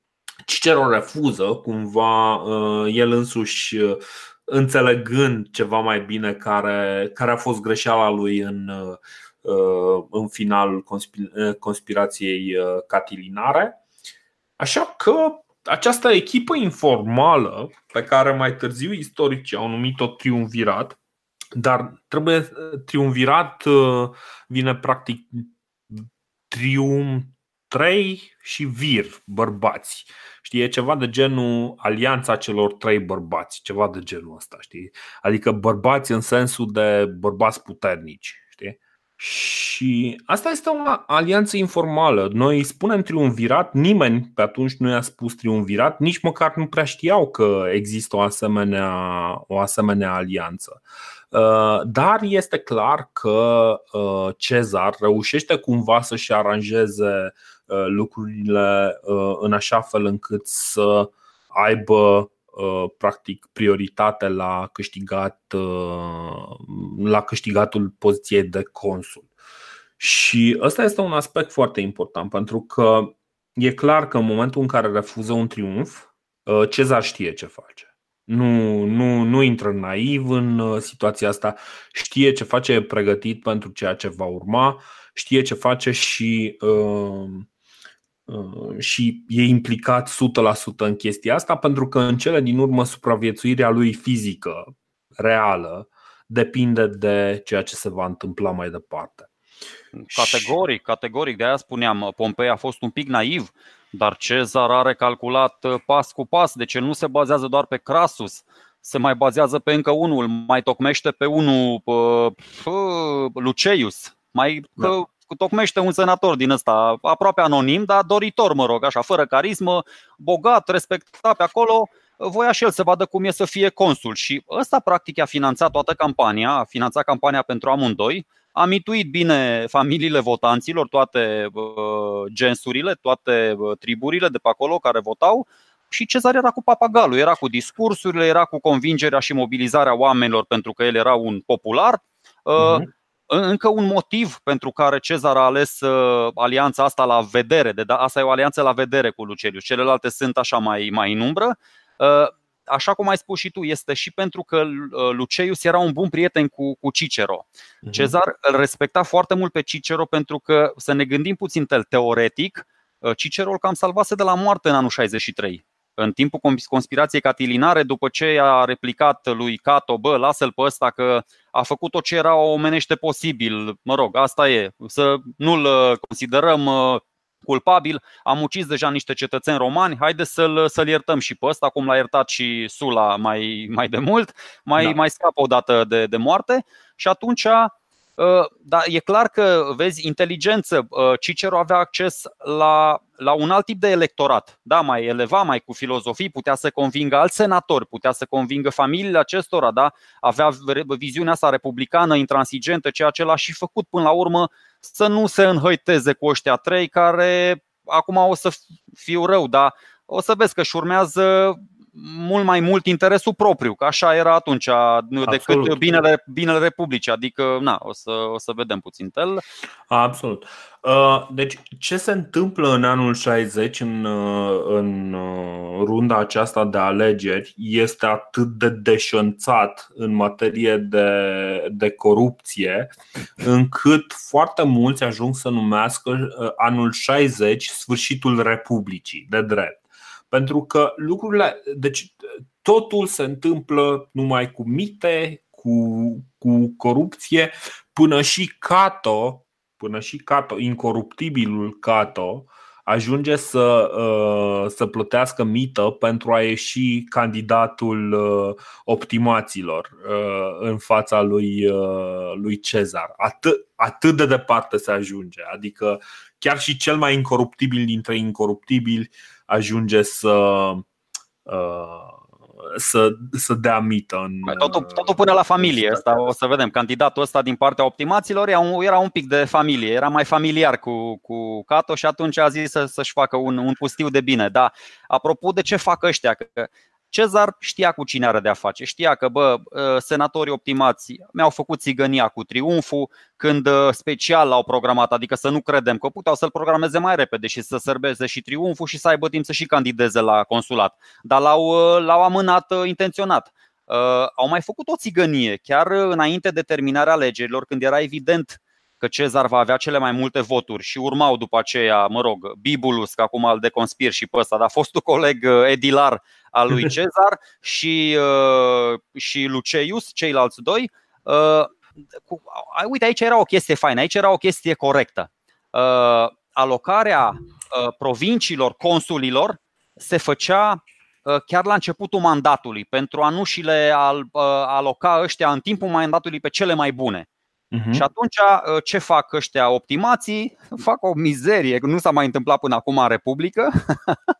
[0.46, 3.96] Cicero refuză cumva uh, el însuși uh,
[4.44, 8.70] înțelegând ceva mai bine care, care a fost greșeala lui în,
[10.10, 10.84] în finalul
[11.58, 12.54] conspirației
[12.86, 13.86] catilinare.
[14.56, 15.12] Așa că
[15.62, 20.98] această echipă informală, pe care mai târziu istoricii au numit-o triumvirat,
[21.50, 22.48] dar trebuie
[22.84, 23.62] triumvirat
[24.46, 25.28] vine practic
[26.48, 27.36] trium
[27.68, 30.04] 3 și vir, bărbați.
[30.42, 34.90] Știi, e ceva de genul alianța celor trei bărbați, ceva de genul ăsta, știi?
[35.20, 38.45] Adică bărbați în sensul de bărbați puternici, știi?
[39.16, 40.74] Și asta este o
[41.06, 42.30] alianță informală.
[42.32, 47.30] Noi spunem triumvirat, nimeni pe atunci nu i-a spus triumvirat, nici măcar nu prea știau
[47.30, 48.92] că există o asemenea,
[49.46, 50.82] o asemenea alianță.
[51.28, 57.32] Uh, dar este clar că uh, Cezar reușește cumva să-și aranjeze
[57.66, 59.00] uh, lucrurile
[59.40, 61.10] în așa fel încât să
[61.48, 62.30] aibă
[62.98, 65.54] practic prioritate la câștigat
[66.98, 69.28] la câștigatul poziției de consul.
[69.96, 73.16] Și ăsta este un aspect foarte important pentru că
[73.52, 76.04] e clar că în momentul în care refuză un triumf,
[76.70, 77.96] Cezar știe ce face.
[78.24, 81.54] Nu, nu, nu intră naiv în uh, situația asta,
[81.92, 84.82] știe ce face, e pregătit pentru ceea ce va urma,
[85.14, 87.28] știe ce face și, uh, uh,
[88.78, 90.14] și e implicat 100%
[90.76, 94.76] în chestia asta, pentru că în cele din urmă supraviețuirea lui fizică,
[95.16, 95.88] reală,
[96.26, 99.30] depinde de ceea ce se va întâmpla mai departe.
[100.14, 103.50] Categoric, categoric, de aia spuneam, Pompei a fost un pic naiv
[103.96, 108.42] dar Cezar are calculat uh, pas cu pas, deci nu se bazează doar pe Crasus,
[108.80, 112.32] se mai bazează pe încă unul, mai tocmește pe unul, uh,
[113.34, 114.88] Luceius, mai da.
[115.36, 119.82] Tocmește un senator din ăsta, aproape anonim, dar doritor, mă rog, așa, fără carismă,
[120.18, 124.14] bogat, respectat pe acolo, voia și el să vadă cum e să fie consul.
[124.14, 129.66] Și ăsta, practic, a finanțat toată campania, a finanțat campania pentru amândoi, a mituit bine
[129.68, 135.46] familiile votanților, toate uh, gensurile, toate uh, triburile de pe acolo care votau
[135.88, 140.72] și Cezar era cu papagalul, era cu discursurile, era cu convingerea și mobilizarea oamenilor pentru
[140.72, 141.94] că el era un popular.
[141.98, 142.82] Uh-huh.
[143.26, 147.96] Încă un motiv pentru care Cezar a ales uh, alianța asta la vedere, de, da,
[147.96, 151.58] asta e o alianță la vedere cu Lucerius, celelalte sunt așa mai, mai în umbră.
[151.98, 152.28] Uh,
[152.64, 156.08] așa cum ai spus și tu, este și pentru că uh, Luceius era un bun
[156.08, 157.46] prieten cu, cu Cicero.
[157.50, 157.90] Uh-huh.
[157.90, 162.66] Cezar îl respecta foarte mult pe Cicero pentru că, să ne gândim puțin teoretic,
[163.16, 165.66] Cicero îl cam salvase de la moarte în anul 63
[165.98, 171.22] în timpul conspirației catilinare, după ce a replicat lui Cato, bă, lasă-l pe ăsta că
[171.50, 176.66] a făcut tot ce era omenește posibil, mă rog, asta e, să nu-l uh, considerăm
[176.66, 177.00] uh,
[177.44, 181.86] culpabil, am ucis deja niște cetățeni romani, haide să-l, să-l iertăm și pe ăsta, cum
[181.86, 184.32] l-a iertat și Sula mai, mai de mult,
[184.64, 184.90] mai, da.
[184.90, 186.64] mai scapă o dată de, de moarte.
[186.96, 187.46] Și atunci
[188.16, 193.64] Uh, dar e clar că, vezi, inteligență, uh, Cicero avea acces la, la un alt
[193.64, 198.12] tip de electorat, da, mai eleva, mai cu filozofii, putea să convingă alți senatori, putea
[198.12, 200.50] să convingă familiile acestora, da, avea
[200.98, 204.48] viziunea asta republicană, intransigentă, ceea ce l-a și făcut până la urmă
[204.80, 208.50] să nu se înhăiteze cu ăștia trei care acum o să
[208.94, 211.54] fiu rău, dar o să vezi că își urmează
[212.18, 214.68] mult mai mult interesul propriu, că așa era atunci,
[215.08, 215.78] decât Absolut.
[215.78, 217.12] binele, binele Republicii.
[217.12, 219.40] Adică, na, o să, o să vedem puțin tel.
[219.86, 220.46] Absolut.
[220.82, 226.78] Uh, deci, ce se întâmplă în anul 60, în, uh, în uh, runda aceasta de
[226.78, 231.08] alegeri, este atât de deșanțat în materie de,
[231.72, 232.88] de corupție,
[233.36, 239.85] încât foarte mulți ajung să numească anul 60 sfârșitul Republicii, de drept.
[240.28, 242.14] Pentru că lucrurile, deci
[242.62, 245.74] totul se întâmplă numai cu mite, cu,
[246.38, 247.50] cu corupție,
[247.92, 249.46] până și Cato,
[249.76, 252.44] până și Cato, incoruptibilul Cato,
[252.88, 258.54] ajunge să, uh, să plătească mită pentru a ieși candidatul uh,
[258.84, 261.64] optimaților uh, în fața lui,
[262.34, 263.12] lui Cezar.
[263.16, 265.40] Atât, atât de departe se ajunge.
[265.52, 266.00] Adică
[266.38, 269.10] chiar și cel mai incoruptibil dintre incoruptibili
[269.46, 270.72] ajunge să
[271.42, 272.16] uh,
[272.76, 276.70] să, să dea mită în, totul, totul până la familie asta, o să vedem.
[276.70, 280.78] Candidatul ăsta din partea optimaților era un, era un pic de familie, era mai familiar
[280.78, 284.48] cu, cu Cato și atunci a zis să, să-și facă un, un pustiu de bine.
[284.48, 284.72] Dar
[285.06, 286.68] apropo de ce fac ăștia, că
[287.08, 291.80] Cezar știa cu cine are de-a face, știa că bă, ă, senatorii optimați mi-au făcut
[291.80, 296.50] țigănia cu triumful când ă, special l-au programat, adică să nu credem că puteau să-l
[296.50, 300.20] programeze mai repede și să sărbeze și triumful și să aibă timp să și candideze
[300.20, 303.52] la consulat, dar l-au, ă, l-au amânat intenționat.
[304.34, 308.60] Au mai făcut o țigănie chiar înainte de terminarea alegerilor, când era evident
[308.96, 313.14] că Cezar va avea cele mai multe voturi și urmau după aceea, mă rog, Bibulus,
[313.14, 318.16] că acum îl deconspir și pe ăsta, dar fostul coleg edilar al lui Cezar și,
[318.18, 320.90] uh, și Luceius, ceilalți doi.
[321.22, 321.64] Uh,
[322.24, 322.42] cu,
[322.90, 325.32] uite, aici era o chestie faină, aici era o chestie corectă.
[325.70, 329.60] Uh, alocarea uh, provinciilor, consulilor,
[329.94, 330.84] se făcea
[331.22, 335.60] uh, chiar la începutul mandatului, pentru a nu și le al, uh, aloca ăștia în
[335.60, 337.28] timpul mandatului pe cele mai bune.
[337.74, 337.92] Uh-huh.
[337.92, 338.36] Și atunci
[338.74, 340.56] ă, ce fac ăștia optimații?
[340.84, 343.72] Fac o mizerie, nu s-a mai întâmplat până acum în Republică.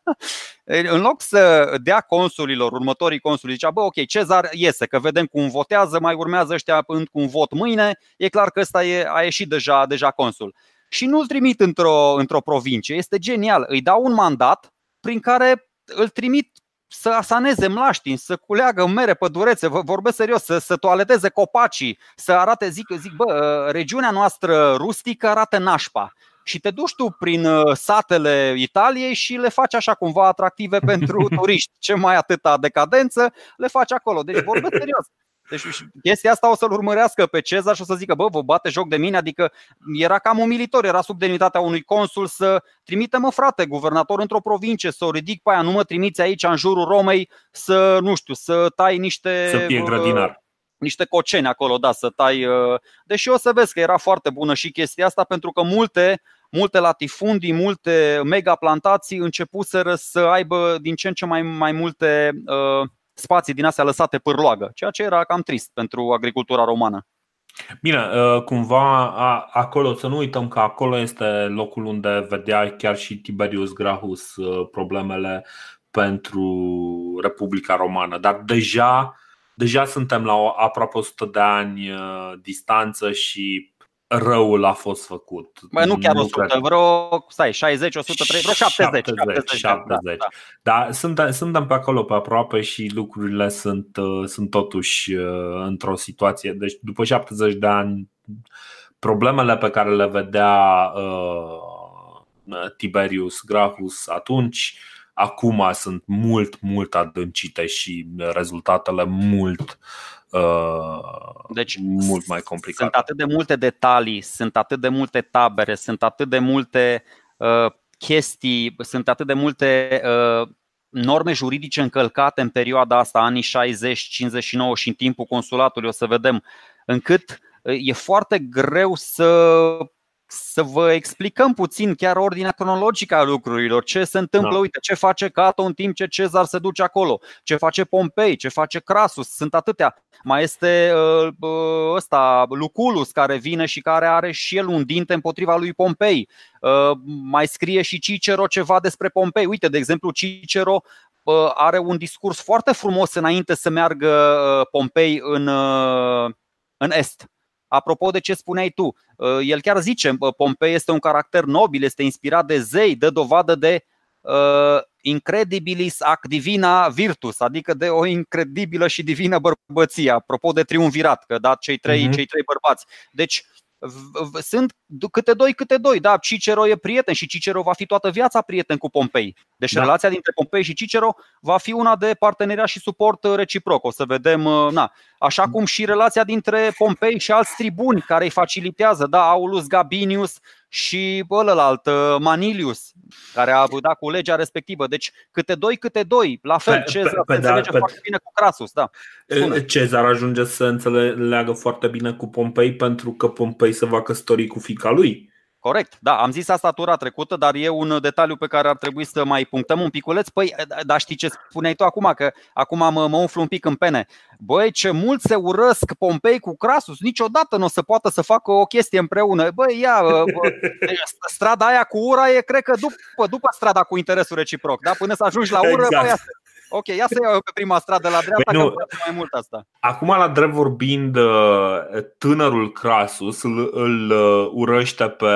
[0.93, 5.49] în loc să dea consulilor, următorii consuli, zicea, bă, ok, Cezar iese, că vedem cum
[5.49, 9.21] votează, mai urmează ăștia până cu un vot mâine, e clar că ăsta e, a
[9.21, 10.55] ieșit deja, deja consul.
[10.89, 16.07] Și nu-l trimit într-o, într-o provincie, este genial, îi dau un mandat prin care îl
[16.09, 16.51] trimit
[16.87, 22.31] să asaneze mlaștini, să culeagă mere pădurețe, vă vorbesc serios, să, să toaleteze copacii, să
[22.33, 23.33] arate, zic, zic, bă,
[23.67, 26.13] ă, regiunea noastră rustică arată nașpa.
[26.43, 31.27] Și te duci tu prin ă, satele Italiei și le faci așa cumva atractive pentru
[31.37, 31.71] turiști.
[31.79, 34.21] Ce mai atâta decadență, le faci acolo.
[34.23, 35.05] Deci vorbesc serios.
[35.49, 35.61] Deci
[36.03, 38.87] chestia asta o să-l urmărească pe Cezar și o să zică, bă, vă bate joc
[38.87, 39.51] de mine, adică
[39.99, 44.91] era cam umilitor, era sub demnitatea unui consul să trimite mă frate, guvernator într-o provincie,
[44.91, 48.33] să o ridic pe aia, nu mă trimiți aici în jurul Romei să, nu știu,
[48.33, 49.47] să tai niște...
[49.51, 50.45] Să fie grădinar
[50.77, 52.45] niște coceni acolo, da, să tai.
[52.45, 56.21] Uh, deși o să vezi că era foarte bună și chestia asta, pentru că multe,
[56.51, 62.31] multe latifundii, multe mega plantații începuseră să aibă din ce în ce mai, mai multe
[62.45, 62.89] uh,
[63.19, 67.07] spații din astea lăsate pârloagă, ceea ce era cam trist pentru agricultura romană.
[67.81, 68.07] Bine,
[68.45, 69.09] cumva
[69.51, 74.33] acolo, să nu uităm că acolo este locul unde vedea chiar și Tiberius Grahus
[74.71, 75.45] problemele
[75.91, 76.49] pentru
[77.21, 79.15] Republica Romană, dar deja,
[79.53, 81.89] deja suntem la o, aproape 100 de ani
[82.41, 83.73] distanță și
[84.07, 85.59] răul a fost făcut.
[85.71, 86.61] Bă, nu chiar 100, cred.
[86.61, 89.05] vreo, stai, 60, 103, vreo 70.
[89.05, 90.17] 70, 70, 70.
[90.17, 90.27] Da, da.
[90.61, 95.95] Dar suntem, suntem pe acolo pe aproape și lucrurile sunt, uh, sunt totuși uh, într-o
[95.95, 96.51] situație.
[96.51, 98.09] Deci după 70 de ani,
[98.99, 104.79] problemele pe care le vedea uh, Tiberius Gracchus atunci,
[105.13, 110.16] acum sunt mult, mult adâncite și rezultatele mult uh, Uh,
[111.49, 112.79] deci, mult mai complicat.
[112.79, 117.03] Sunt atât de multe detalii, sunt atât de multe tabere, sunt atât de multe
[117.37, 120.49] uh, chestii, sunt atât de multe uh,
[120.89, 126.05] norme juridice încălcate în perioada asta, anii 60, 59 și în timpul consulatului, o să
[126.05, 126.43] vedem,
[126.85, 129.77] încât uh, e foarte greu să
[130.27, 134.57] să vă explicăm puțin chiar ordinea cronologică a lucrurilor, ce se întâmplă, da.
[134.57, 138.47] uite, ce face Cato în timp ce Cezar se duce acolo, ce face Pompei, ce
[138.47, 139.95] face Crasus, sunt atâtea.
[140.23, 145.13] Mai este uh, uh, ăsta, Luculus, care vine și care are și el un dinte
[145.13, 146.29] împotriva lui Pompei.
[146.61, 149.45] Uh, mai scrie și Cicero ceva despre Pompei.
[149.45, 150.81] Uite, de exemplu, Cicero
[151.53, 155.47] are un discurs foarte frumos înainte să meargă Pompei în,
[156.77, 157.25] în Est
[157.67, 162.03] Apropo de ce spuneai tu, uh, el chiar zice, Pompei este un caracter nobil, este
[162.03, 163.85] inspirat de zei, dă dovadă de
[164.21, 171.25] uh, incredibilis ac divina virtus, adică de o incredibilă și divină bărbăție, apropo de triumvirat,
[171.25, 172.13] că da, cei trei, uh-huh.
[172.13, 172.85] cei trei bărbați.
[173.11, 173.45] Deci
[174.41, 174.73] sunt
[175.11, 175.99] câte doi, câte doi.
[175.99, 179.35] Da, Cicero e prieten și Cicero va fi toată viața prieten cu Pompei.
[179.57, 179.81] Deci da.
[179.81, 183.83] relația dintre Pompei și Cicero va fi una de parteneriat și suport reciproc.
[183.85, 188.23] O să vedem, uh, na, așa cum și relația dintre Pompei și alți tribuni care
[188.23, 192.91] îi facilitează, da, Aulus Gabinius și ălălalt, uh, Manilius,
[193.33, 194.87] care a dat cu legea respectivă.
[194.87, 196.39] Deci câte doi, câte doi.
[196.41, 198.71] La fel, pe, Cezar pe, pe, se da, înțelege pe, foarte bine cu Crasus.
[198.71, 198.89] Da.
[199.27, 199.65] Spune.
[199.65, 204.59] Cezar ajunge să înțeleagă foarte bine cu Pompei pentru că Pompei se va căsători cu
[204.59, 205.35] fica lui.
[205.67, 209.05] Corect, da, am zis asta tura trecută, dar e un detaliu pe care ar trebui
[209.05, 210.29] să mai punctăm un piculeț.
[210.29, 210.55] Păi,
[210.85, 214.07] dar știi ce spuneai tu acum, că acum mă, mă umflu un pic în pene.
[214.39, 218.51] Băi, ce mult se urăsc Pompei cu Crasus, niciodată nu o să poată să facă
[218.51, 219.51] o chestie împreună.
[219.51, 220.23] Băi, ia, bă,
[221.33, 224.91] strada aia cu ura e, cred că după, după strada cu interesul reciproc, da?
[224.97, 226.05] Până să ajungi la ură, exact.
[226.05, 226.15] băi,
[226.69, 228.69] Ok, ia să iau pe prima stradă la dreapta, păi nu.
[228.69, 229.67] că mai mult asta.
[229.79, 231.79] Acum, la drept vorbind, uh,
[232.17, 235.27] tânărul Crasus îl, îl uh, urăște pe,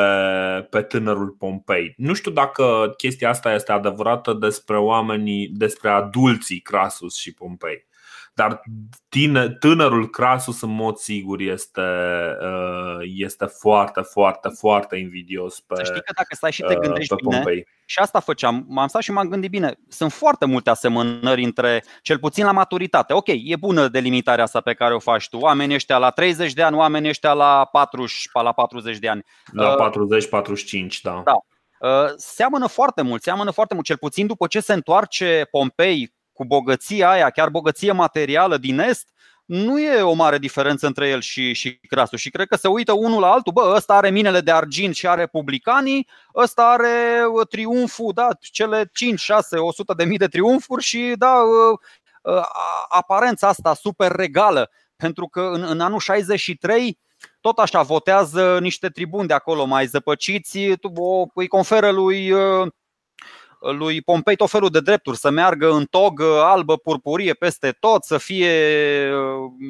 [0.69, 1.93] pe tânărul Pompei.
[1.97, 7.89] Nu știu dacă chestia asta este adevărată despre oamenii, despre adulții Crasus și Pompei.
[8.33, 8.61] Dar
[9.09, 11.81] tine, tânărul Crasus în mod sigur este,
[12.41, 16.79] uh, este foarte, foarte, foarte invidios pe Să știi că dacă stai și te uh,
[16.79, 17.67] gândești bine, Pompei.
[17.85, 22.19] și asta făceam, m-am stat și m-am gândit bine, sunt foarte multe asemănări între, cel
[22.19, 23.13] puțin la maturitate.
[23.13, 25.37] Ok, e bună delimitarea asta pe care o faci tu.
[25.37, 29.23] Oamenii ăștia la 30 de ani, oamenii ăștia la 40, la 40 de ani.
[29.51, 31.23] La 40-45, da.
[31.25, 31.35] Da.
[32.15, 37.09] Seamănă foarte mult, seamănă foarte mult, cel puțin după ce se întoarce Pompei cu bogăția
[37.09, 39.09] aia, chiar bogăție materială din Est,
[39.45, 42.93] nu e o mare diferență între el și, și Crasus și cred că se uită
[42.93, 47.47] unul la altul, bă, ăsta are minele de argint și are publicanii, ăsta are uh,
[47.47, 51.79] triumful, da, cele 5, 6, 100 de mii de triumfuri și da, uh,
[52.21, 52.45] uh,
[52.89, 56.99] aparența asta super regală, pentru că în, în anul 63
[57.41, 60.57] tot așa votează niște tribuni de acolo mai zăpăciți,
[61.33, 62.33] îi conferă lui
[63.61, 68.17] lui Pompei tot felul de drepturi, să meargă în togă albă, purpurie peste tot, să
[68.17, 68.53] fie,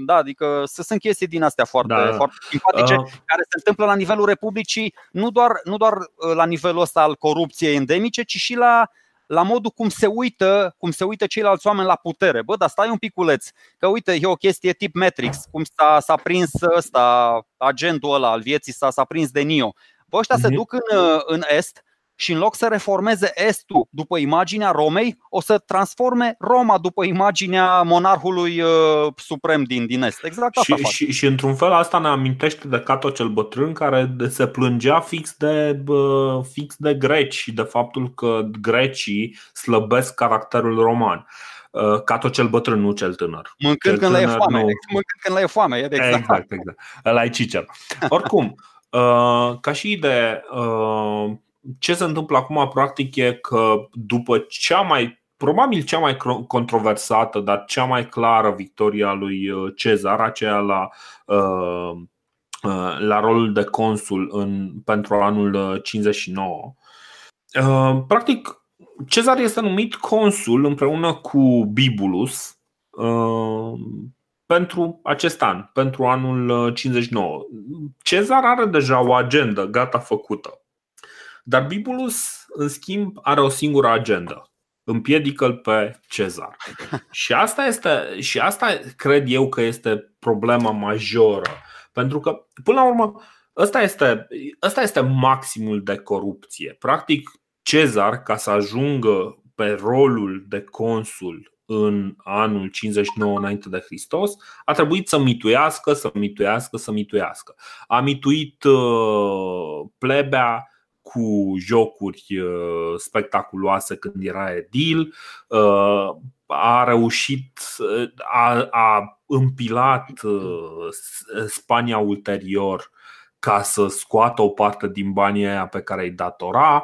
[0.06, 2.14] da, adică să sunt chestii din astea foarte, da.
[2.14, 3.04] foarte simpatice, uh.
[3.26, 7.16] care se întâmplă la nivelul Republicii, nu doar, nu doar uh, la nivelul ăsta al
[7.16, 8.90] corupției endemice, ci și la
[9.26, 12.42] la modul cum se uită, cum se uită ceilalți oameni la putere.
[12.42, 16.16] Bă, dar stai un piculeț, că uite, e o chestie tip Matrix, cum s-a, s-a
[16.16, 19.74] prins ăsta, agentul ăla al vieții s-a, s-a prins de Nio.
[20.06, 20.42] Bă, ăștia uh-huh.
[20.42, 20.56] se mhm.
[20.56, 20.82] duc în,
[21.26, 21.84] în Est,
[22.22, 27.82] și în loc să reformeze Estul după imaginea Romei, o să transforme Roma după imaginea
[27.82, 30.24] monarhului uh, suprem din, din Est.
[30.24, 34.16] Exact asta și, și, și într-un fel asta ne amintește de Cato cel bătrân care
[34.30, 35.84] se plângea fix de,
[36.52, 41.28] fix de greci și de faptul că grecii slăbesc caracterul roman.
[41.72, 43.54] Uh, Cato cel bătrân, nu cel tânăr.
[43.58, 44.60] Mâncând cel când le e foame.
[44.60, 44.66] Nu...
[44.66, 46.16] Mâncând când le e foame, e exact.
[46.16, 46.80] Exact, exact.
[47.06, 47.66] Ăla e Cicer.
[48.10, 48.56] Oricum,
[48.90, 51.32] uh, ca și idee, uh,
[51.80, 57.64] ce se întâmplă acum practic e că după cea mai probabil cea mai controversată, dar
[57.68, 60.90] cea mai clară victoria lui uh, Cezar, aceea la
[61.26, 62.02] uh,
[63.00, 66.74] la rolul de consul în, pentru anul 59.
[68.08, 68.66] Practic,
[69.08, 72.60] Cezar este numit consul împreună cu Bibulus
[74.46, 77.46] pentru acest an, pentru anul 59.
[78.04, 80.61] Cezar are deja o agendă gata făcută.
[81.44, 84.52] Dar Bibulus, în schimb, are o singură agendă.
[84.84, 86.56] Împiedică-l pe Cezar.
[87.12, 91.52] Și asta, este, și asta cred eu că este problema majoră.
[91.92, 93.22] Pentru că, până la urmă,
[93.58, 94.28] ăsta este,
[94.62, 96.76] ăsta este maximul de corupție.
[96.80, 97.30] Practic,
[97.62, 104.32] Cezar, ca să ajungă pe rolul de consul în anul 59 înainte de Hristos,
[104.66, 107.56] a trebuit să mituiască, să mituiască, să mituiască.
[107.88, 110.71] A mituit uh, plebea
[111.12, 115.14] cu jocuri uh, spectaculoase când era edil,
[115.48, 117.60] uh, a reușit,
[118.34, 120.10] a, a împilat
[121.48, 122.92] Spania ulterior
[123.40, 126.84] ca să scoată o parte din banii aia pe care îi datora,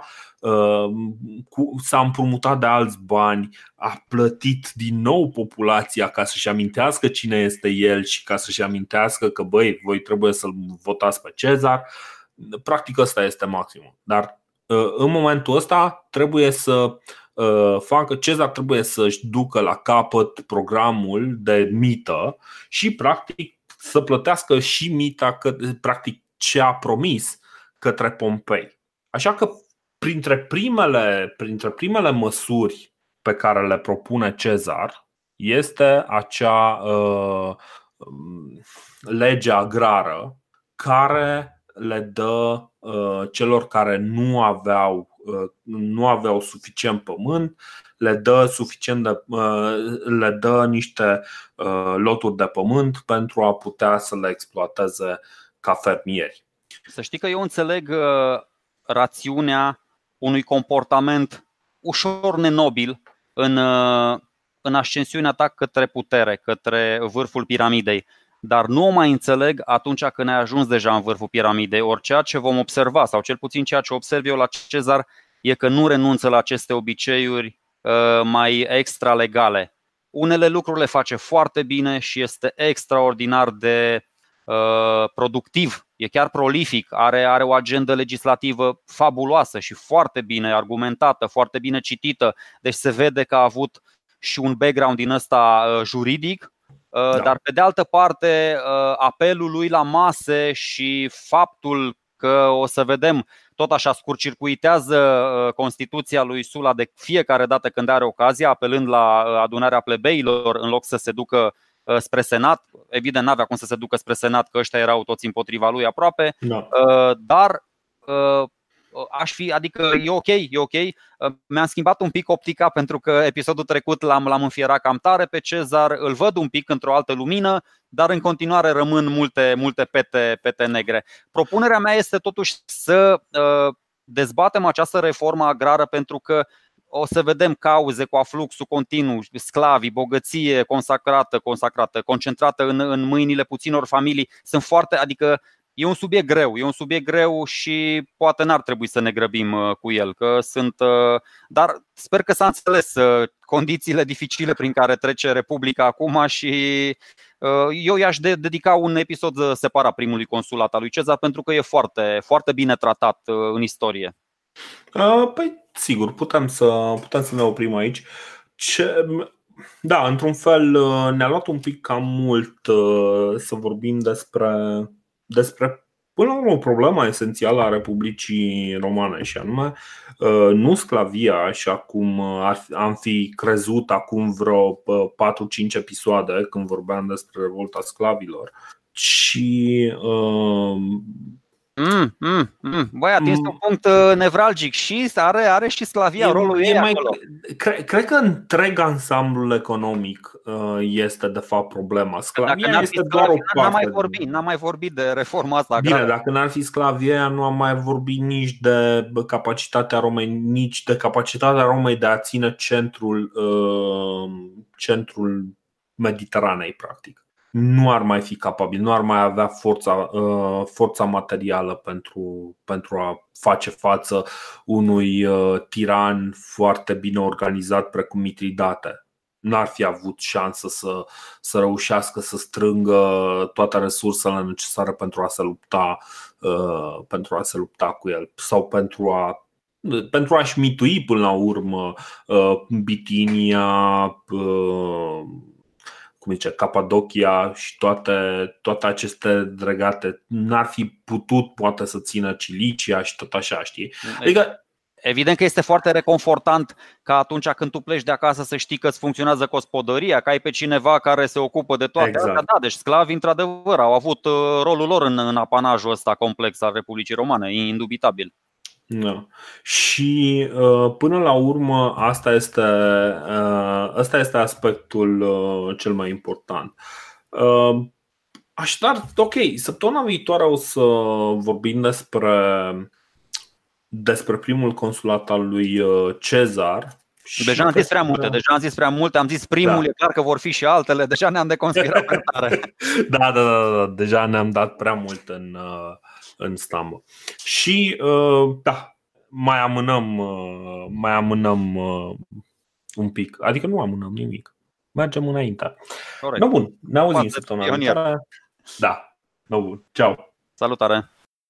[1.84, 7.70] s-a împrumutat de alți bani, a plătit din nou populația ca să-și amintească cine este
[7.70, 10.54] el și ca să-și amintească că băi, voi trebuie să-l
[10.84, 11.84] votați pe Cezar
[12.64, 13.96] Practic ăsta este maximul.
[14.04, 16.98] Dar uh, în momentul ăsta trebuie să
[17.34, 22.38] uh, facă Cezar trebuie să-și ducă la capăt programul de mită
[22.70, 27.40] și practic să plătească și mita că, practic ce a promis
[27.80, 28.80] către Pompei.
[29.10, 29.50] Așa că
[29.98, 37.56] printre primele, printre primele măsuri pe care le propune Cezar este acea uh,
[39.02, 40.38] lege agrară
[40.76, 47.60] care le dă uh, celor care nu aveau, uh, nu aveau suficient pământ,
[47.98, 49.76] le dă suficient de, uh,
[50.06, 51.24] le dă niște
[51.96, 55.20] loturi de pământ pentru a putea să le exploateze
[55.60, 56.46] ca fermieri.
[56.86, 57.90] Să știi că eu înțeleg
[58.82, 59.80] rațiunea
[60.18, 61.46] unui comportament
[61.80, 63.02] ușor nenobil
[63.34, 63.58] în,
[64.62, 68.06] în ascensiunea ta către putere, către vârful piramidei
[68.40, 71.82] dar nu o mai înțeleg atunci când ai ajuns deja în vârful piramidei.
[71.82, 75.08] Ori ceea ce vom observa, sau cel puțin ceea ce observ eu la Cezar,
[75.42, 79.76] e că nu renunță la aceste obiceiuri uh, mai extra legale.
[80.10, 84.06] Unele lucruri le face foarte bine și este extraordinar de
[84.46, 91.26] uh, productiv, e chiar prolific, are, are o agendă legislativă fabuloasă și foarte bine argumentată,
[91.26, 92.36] foarte bine citită.
[92.62, 93.82] Deci se vede că a avut
[94.20, 96.57] și un background din ăsta uh, juridic Uh,
[97.16, 97.20] da.
[97.20, 102.84] Dar pe de altă parte, uh, apelul lui la mase și faptul că o să
[102.84, 108.88] vedem tot așa scurcircuitează uh, Constituția lui Sula de fiecare dată când are ocazia, apelând
[108.88, 111.54] la adunarea plebeilor în loc să se ducă
[111.98, 112.66] spre Senat.
[112.90, 116.36] Evident, n-avea cum să se ducă spre Senat, că ăștia erau toți împotriva lui aproape.
[116.40, 116.68] Da.
[117.20, 117.64] Dar
[119.12, 120.72] aș fi, adică e ok, e ok.
[121.46, 125.40] Mi-am schimbat un pic optica pentru că episodul trecut l-am, l-am înfierat cam tare pe
[125.40, 130.40] Cezar, îl văd un pic într-o altă lumină, dar în continuare rămân multe, multe pete,
[130.42, 131.06] pete negre.
[131.32, 136.48] Propunerea mea este totuși să uh, dezbatem această reformă agrară pentru că
[136.90, 143.44] o să vedem cauze cu afluxul continuu, sclavii, bogăție consacrată, consacrată, concentrată în, în mâinile
[143.44, 144.30] puținor familii.
[144.44, 145.42] Sunt foarte, adică
[145.78, 149.54] e un subiect greu, e un subiect greu și poate n-ar trebui să ne grăbim
[149.54, 154.72] uh, cu el, că sunt, uh, dar sper că s-a înțeles uh, condițiile dificile prin
[154.72, 156.88] care trece Republica acum și
[157.72, 162.20] eu i-aș dedica un episod separat primului consulat al lui Cezar pentru că e foarte,
[162.26, 163.22] foarte bine tratat
[163.54, 164.16] în istorie.
[165.34, 168.04] Păi, sigur, putem să, putem să ne oprim aici.
[168.56, 169.06] Ce,
[169.82, 170.72] da, într-un fel
[171.16, 172.60] ne-a luat un pic cam mult
[173.38, 174.52] să vorbim despre
[175.28, 175.88] despre
[176.18, 179.74] Până la urmă, o problemă esențială a Republicii Romane și anume
[180.20, 186.68] uh, nu sclavia, așa cum uh, am fi crezut acum vreo 4-5 uh, episoade când
[186.68, 188.52] vorbeam despre revolta sclavilor,
[188.92, 189.40] ci
[191.80, 192.90] Mm, mm, mm.
[192.92, 193.50] Băi, atins mm.
[193.50, 197.10] un punct uh, nevralgic și are, are și Slavia e, rolul e ei mai, acolo.
[197.58, 202.22] Cre, cred că întreg ansamblul economic uh, este de fapt problema.
[202.22, 203.60] Sclavia dacă este doar o parte.
[203.62, 205.80] N-am mai, vorbit, n-am mai vorbit de reforma asta.
[205.80, 206.12] Bine, agrară.
[206.12, 211.64] dacă n-ar fi Sclavia, nu am mai vorbit nici de capacitatea Romei, nici de capacitatea
[211.64, 214.32] Romei de a ține centrul, uh,
[214.76, 215.46] centrul
[215.96, 217.27] Mediteranei, practic
[217.60, 222.98] nu ar mai fi capabil, nu ar mai avea forța, uh, forța materială pentru, pentru
[222.98, 224.26] a face față
[224.66, 229.06] unui uh, tiran foarte bine organizat precum Mitridate.
[229.40, 231.06] n-ar fi avut șansă să,
[231.42, 233.02] să reușească să strângă
[233.54, 235.98] toate resursele necesare pentru a se lupta,
[237.08, 239.48] pentru a se lupta cu el sau pentru a
[240.10, 241.94] pentru a-și mitui până la urmă
[242.84, 244.08] Bitinia,
[246.28, 248.12] cum zice, Capadocia și toate,
[248.62, 253.94] toate aceste dregate n-ar fi putut poate să țină Cilicia și tot așa, știi?
[254.20, 254.62] Adică
[255.02, 258.88] Evident că este foarte reconfortant ca atunci când tu pleci de acasă să știi că
[258.88, 262.28] îți funcționează gospodăria, că ai pe cineva care se ocupă de toate exact.
[262.28, 262.44] astea.
[262.54, 264.32] Da, deci sclavii într-adevăr au avut uh,
[264.64, 268.34] rolul lor în, în apanajul ăsta complex al Republicii Romane, indubitabil.
[268.90, 269.28] Da.
[269.64, 276.74] Și uh, până la urmă asta este, uh, asta este aspectul uh, cel mai important.
[278.54, 280.82] Așadar, ok, săptămâna viitoare o să
[281.36, 282.32] vorbim despre
[283.88, 285.82] despre primul consulat al lui
[286.20, 286.98] Cezar.
[287.46, 289.84] Deja am zis prea multe, deja am zis prea multe, am zis primul, da.
[289.84, 292.76] e clar că vor fi și altele, deja ne-am deconspirat prea tare.
[293.10, 295.58] da, da, da, da, deja ne-am dat prea mult în,
[296.38, 297.04] în stambă.
[297.46, 298.98] Și uh, da,
[299.28, 302.16] mai amânăm, uh, mai amânăm uh,
[302.96, 303.38] un pic.
[303.40, 304.56] Adică nu amânăm nimic.
[304.92, 305.76] Mergem înainte.
[306.22, 306.44] Corect.
[306.44, 308.28] No, bun, ne auzim săptămâna viitoare.
[308.78, 309.84] Da, no, bun.
[309.92, 310.34] Ciao.
[310.54, 311.10] Salutare.